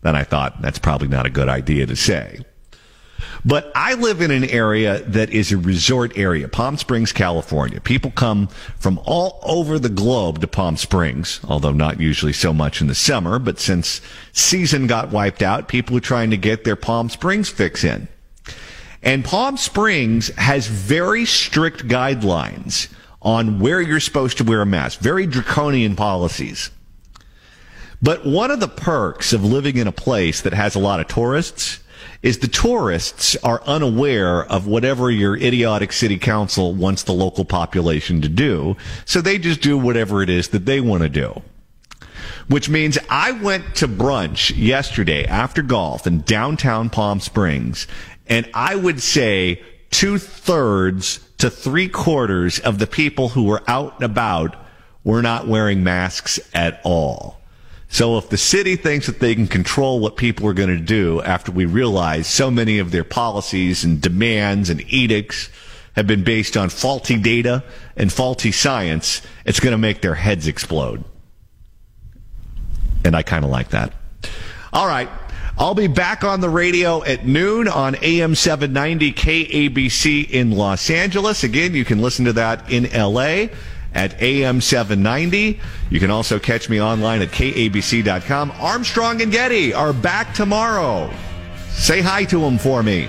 Then 0.00 0.16
I 0.16 0.24
thought 0.24 0.60
that's 0.60 0.80
probably 0.80 1.06
not 1.06 1.26
a 1.26 1.30
good 1.30 1.48
idea 1.48 1.86
to 1.86 1.94
say. 1.94 2.40
But 3.44 3.72
I 3.74 3.94
live 3.94 4.20
in 4.20 4.30
an 4.30 4.44
area 4.44 5.00
that 5.02 5.30
is 5.30 5.52
a 5.52 5.56
resort 5.56 6.16
area, 6.16 6.48
Palm 6.48 6.76
Springs, 6.76 7.12
California. 7.12 7.80
People 7.80 8.10
come 8.10 8.48
from 8.78 9.00
all 9.04 9.40
over 9.42 9.78
the 9.78 9.88
globe 9.88 10.40
to 10.40 10.46
Palm 10.46 10.76
Springs, 10.76 11.40
although 11.44 11.72
not 11.72 12.00
usually 12.00 12.32
so 12.32 12.52
much 12.52 12.80
in 12.80 12.86
the 12.86 12.94
summer. 12.94 13.38
But 13.38 13.58
since 13.58 14.00
season 14.32 14.86
got 14.86 15.10
wiped 15.10 15.42
out, 15.42 15.68
people 15.68 15.96
are 15.96 16.00
trying 16.00 16.30
to 16.30 16.36
get 16.36 16.64
their 16.64 16.76
Palm 16.76 17.08
Springs 17.08 17.48
fix 17.48 17.84
in. 17.84 18.08
And 19.02 19.24
Palm 19.24 19.56
Springs 19.56 20.28
has 20.36 20.68
very 20.68 21.24
strict 21.24 21.88
guidelines 21.88 22.92
on 23.20 23.58
where 23.58 23.80
you're 23.80 24.00
supposed 24.00 24.38
to 24.38 24.44
wear 24.44 24.62
a 24.62 24.66
mask, 24.66 25.00
very 25.00 25.26
draconian 25.26 25.96
policies. 25.96 26.70
But 28.00 28.26
one 28.26 28.50
of 28.50 28.60
the 28.60 28.68
perks 28.68 29.32
of 29.32 29.44
living 29.44 29.76
in 29.76 29.86
a 29.86 29.92
place 29.92 30.40
that 30.40 30.52
has 30.52 30.74
a 30.74 30.80
lot 30.80 30.98
of 31.00 31.06
tourists 31.06 31.78
is 32.22 32.38
the 32.38 32.48
tourists 32.48 33.36
are 33.42 33.62
unaware 33.66 34.44
of 34.44 34.66
whatever 34.66 35.10
your 35.10 35.36
idiotic 35.36 35.92
city 35.92 36.18
council 36.18 36.72
wants 36.72 37.02
the 37.02 37.12
local 37.12 37.44
population 37.44 38.20
to 38.22 38.28
do. 38.28 38.76
So 39.04 39.20
they 39.20 39.38
just 39.38 39.60
do 39.60 39.76
whatever 39.76 40.22
it 40.22 40.30
is 40.30 40.48
that 40.50 40.64
they 40.64 40.80
want 40.80 41.02
to 41.02 41.08
do. 41.08 41.42
Which 42.48 42.68
means 42.68 42.98
I 43.08 43.32
went 43.32 43.76
to 43.76 43.88
brunch 43.88 44.52
yesterday 44.56 45.24
after 45.24 45.62
golf 45.62 46.06
in 46.06 46.22
downtown 46.22 46.90
Palm 46.90 47.20
Springs, 47.20 47.86
and 48.28 48.48
I 48.54 48.76
would 48.76 49.02
say 49.02 49.62
two 49.90 50.18
thirds 50.18 51.20
to 51.38 51.50
three 51.50 51.88
quarters 51.88 52.60
of 52.60 52.78
the 52.78 52.86
people 52.86 53.30
who 53.30 53.44
were 53.44 53.62
out 53.66 53.96
and 53.96 54.04
about 54.04 54.56
were 55.04 55.22
not 55.22 55.48
wearing 55.48 55.82
masks 55.82 56.38
at 56.54 56.80
all. 56.84 57.41
So 57.92 58.16
if 58.16 58.30
the 58.30 58.38
city 58.38 58.76
thinks 58.76 59.06
that 59.06 59.20
they 59.20 59.34
can 59.34 59.46
control 59.46 60.00
what 60.00 60.16
people 60.16 60.46
are 60.46 60.54
going 60.54 60.70
to 60.70 60.82
do 60.82 61.20
after 61.20 61.52
we 61.52 61.66
realize 61.66 62.26
so 62.26 62.50
many 62.50 62.78
of 62.78 62.90
their 62.90 63.04
policies 63.04 63.84
and 63.84 64.00
demands 64.00 64.70
and 64.70 64.80
edicts 64.90 65.50
have 65.94 66.06
been 66.06 66.24
based 66.24 66.56
on 66.56 66.70
faulty 66.70 67.18
data 67.18 67.62
and 67.94 68.10
faulty 68.10 68.50
science, 68.50 69.20
it's 69.44 69.60
going 69.60 69.72
to 69.72 69.78
make 69.78 70.00
their 70.00 70.14
heads 70.14 70.46
explode. 70.46 71.04
And 73.04 73.14
I 73.14 73.22
kind 73.22 73.44
of 73.44 73.50
like 73.50 73.68
that. 73.68 73.92
All 74.72 74.86
right. 74.86 75.10
I'll 75.58 75.74
be 75.74 75.86
back 75.86 76.24
on 76.24 76.40
the 76.40 76.48
radio 76.48 77.04
at 77.04 77.26
noon 77.26 77.68
on 77.68 77.96
AM 78.00 78.34
790 78.34 79.12
KABC 79.12 80.30
in 80.30 80.52
Los 80.52 80.88
Angeles. 80.88 81.44
Again, 81.44 81.74
you 81.74 81.84
can 81.84 82.00
listen 82.00 82.24
to 82.24 82.32
that 82.32 82.72
in 82.72 82.84
LA 82.84 83.48
at 83.94 84.20
AM 84.22 84.60
790. 84.60 85.60
You 85.90 86.00
can 86.00 86.10
also 86.10 86.38
catch 86.38 86.68
me 86.68 86.80
online 86.80 87.22
at 87.22 87.28
KABC.com. 87.28 88.52
Armstrong 88.58 89.22
and 89.22 89.32
Getty 89.32 89.74
are 89.74 89.92
back 89.92 90.34
tomorrow. 90.34 91.10
Say 91.70 92.00
hi 92.00 92.24
to 92.24 92.40
them 92.40 92.58
for 92.58 92.82
me. 92.82 93.08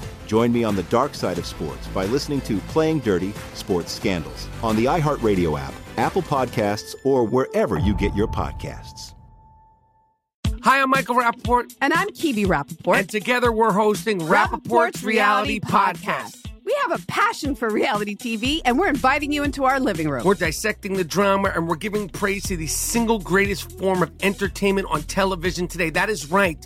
Join 0.31 0.53
me 0.53 0.63
on 0.63 0.77
the 0.77 0.83
dark 0.83 1.13
side 1.13 1.37
of 1.39 1.45
sports 1.45 1.85
by 1.87 2.05
listening 2.05 2.39
to 2.43 2.57
Playing 2.69 2.99
Dirty 2.99 3.33
Sports 3.53 3.91
Scandals 3.91 4.47
on 4.63 4.77
the 4.77 4.85
iHeartRadio 4.85 5.59
app, 5.59 5.73
Apple 5.97 6.21
Podcasts, 6.21 6.95
or 7.03 7.25
wherever 7.25 7.77
you 7.77 7.93
get 7.93 8.15
your 8.15 8.29
podcasts. 8.29 9.13
Hi, 10.61 10.81
I'm 10.81 10.89
Michael 10.89 11.17
Rapaport. 11.17 11.75
And 11.81 11.91
I'm 11.91 12.07
Kebe 12.11 12.45
Rapaport. 12.45 12.99
And 12.99 13.09
together 13.09 13.51
we're 13.51 13.73
hosting 13.73 14.21
Rapaport's, 14.21 15.03
Reality 15.03 15.59
Podcast. 15.59 16.47
We 16.63 16.73
have 16.83 17.01
a 17.01 17.05
passion 17.07 17.53
for 17.53 17.69
reality 17.69 18.15
TV, 18.15 18.61
and 18.63 18.79
we're 18.79 18.87
inviting 18.87 19.33
you 19.33 19.43
into 19.43 19.65
our 19.65 19.81
living 19.81 20.07
room. 20.07 20.23
We're 20.23 20.35
dissecting 20.35 20.93
the 20.93 21.03
drama 21.03 21.51
and 21.53 21.67
we're 21.67 21.75
giving 21.75 22.07
praise 22.07 22.43
to 22.43 22.55
the 22.55 22.67
single 22.67 23.19
greatest 23.19 23.77
form 23.77 24.01
of 24.01 24.13
entertainment 24.21 24.87
on 24.89 25.03
television 25.03 25.67
today. 25.67 25.89
That 25.89 26.09
is 26.09 26.31
right. 26.31 26.65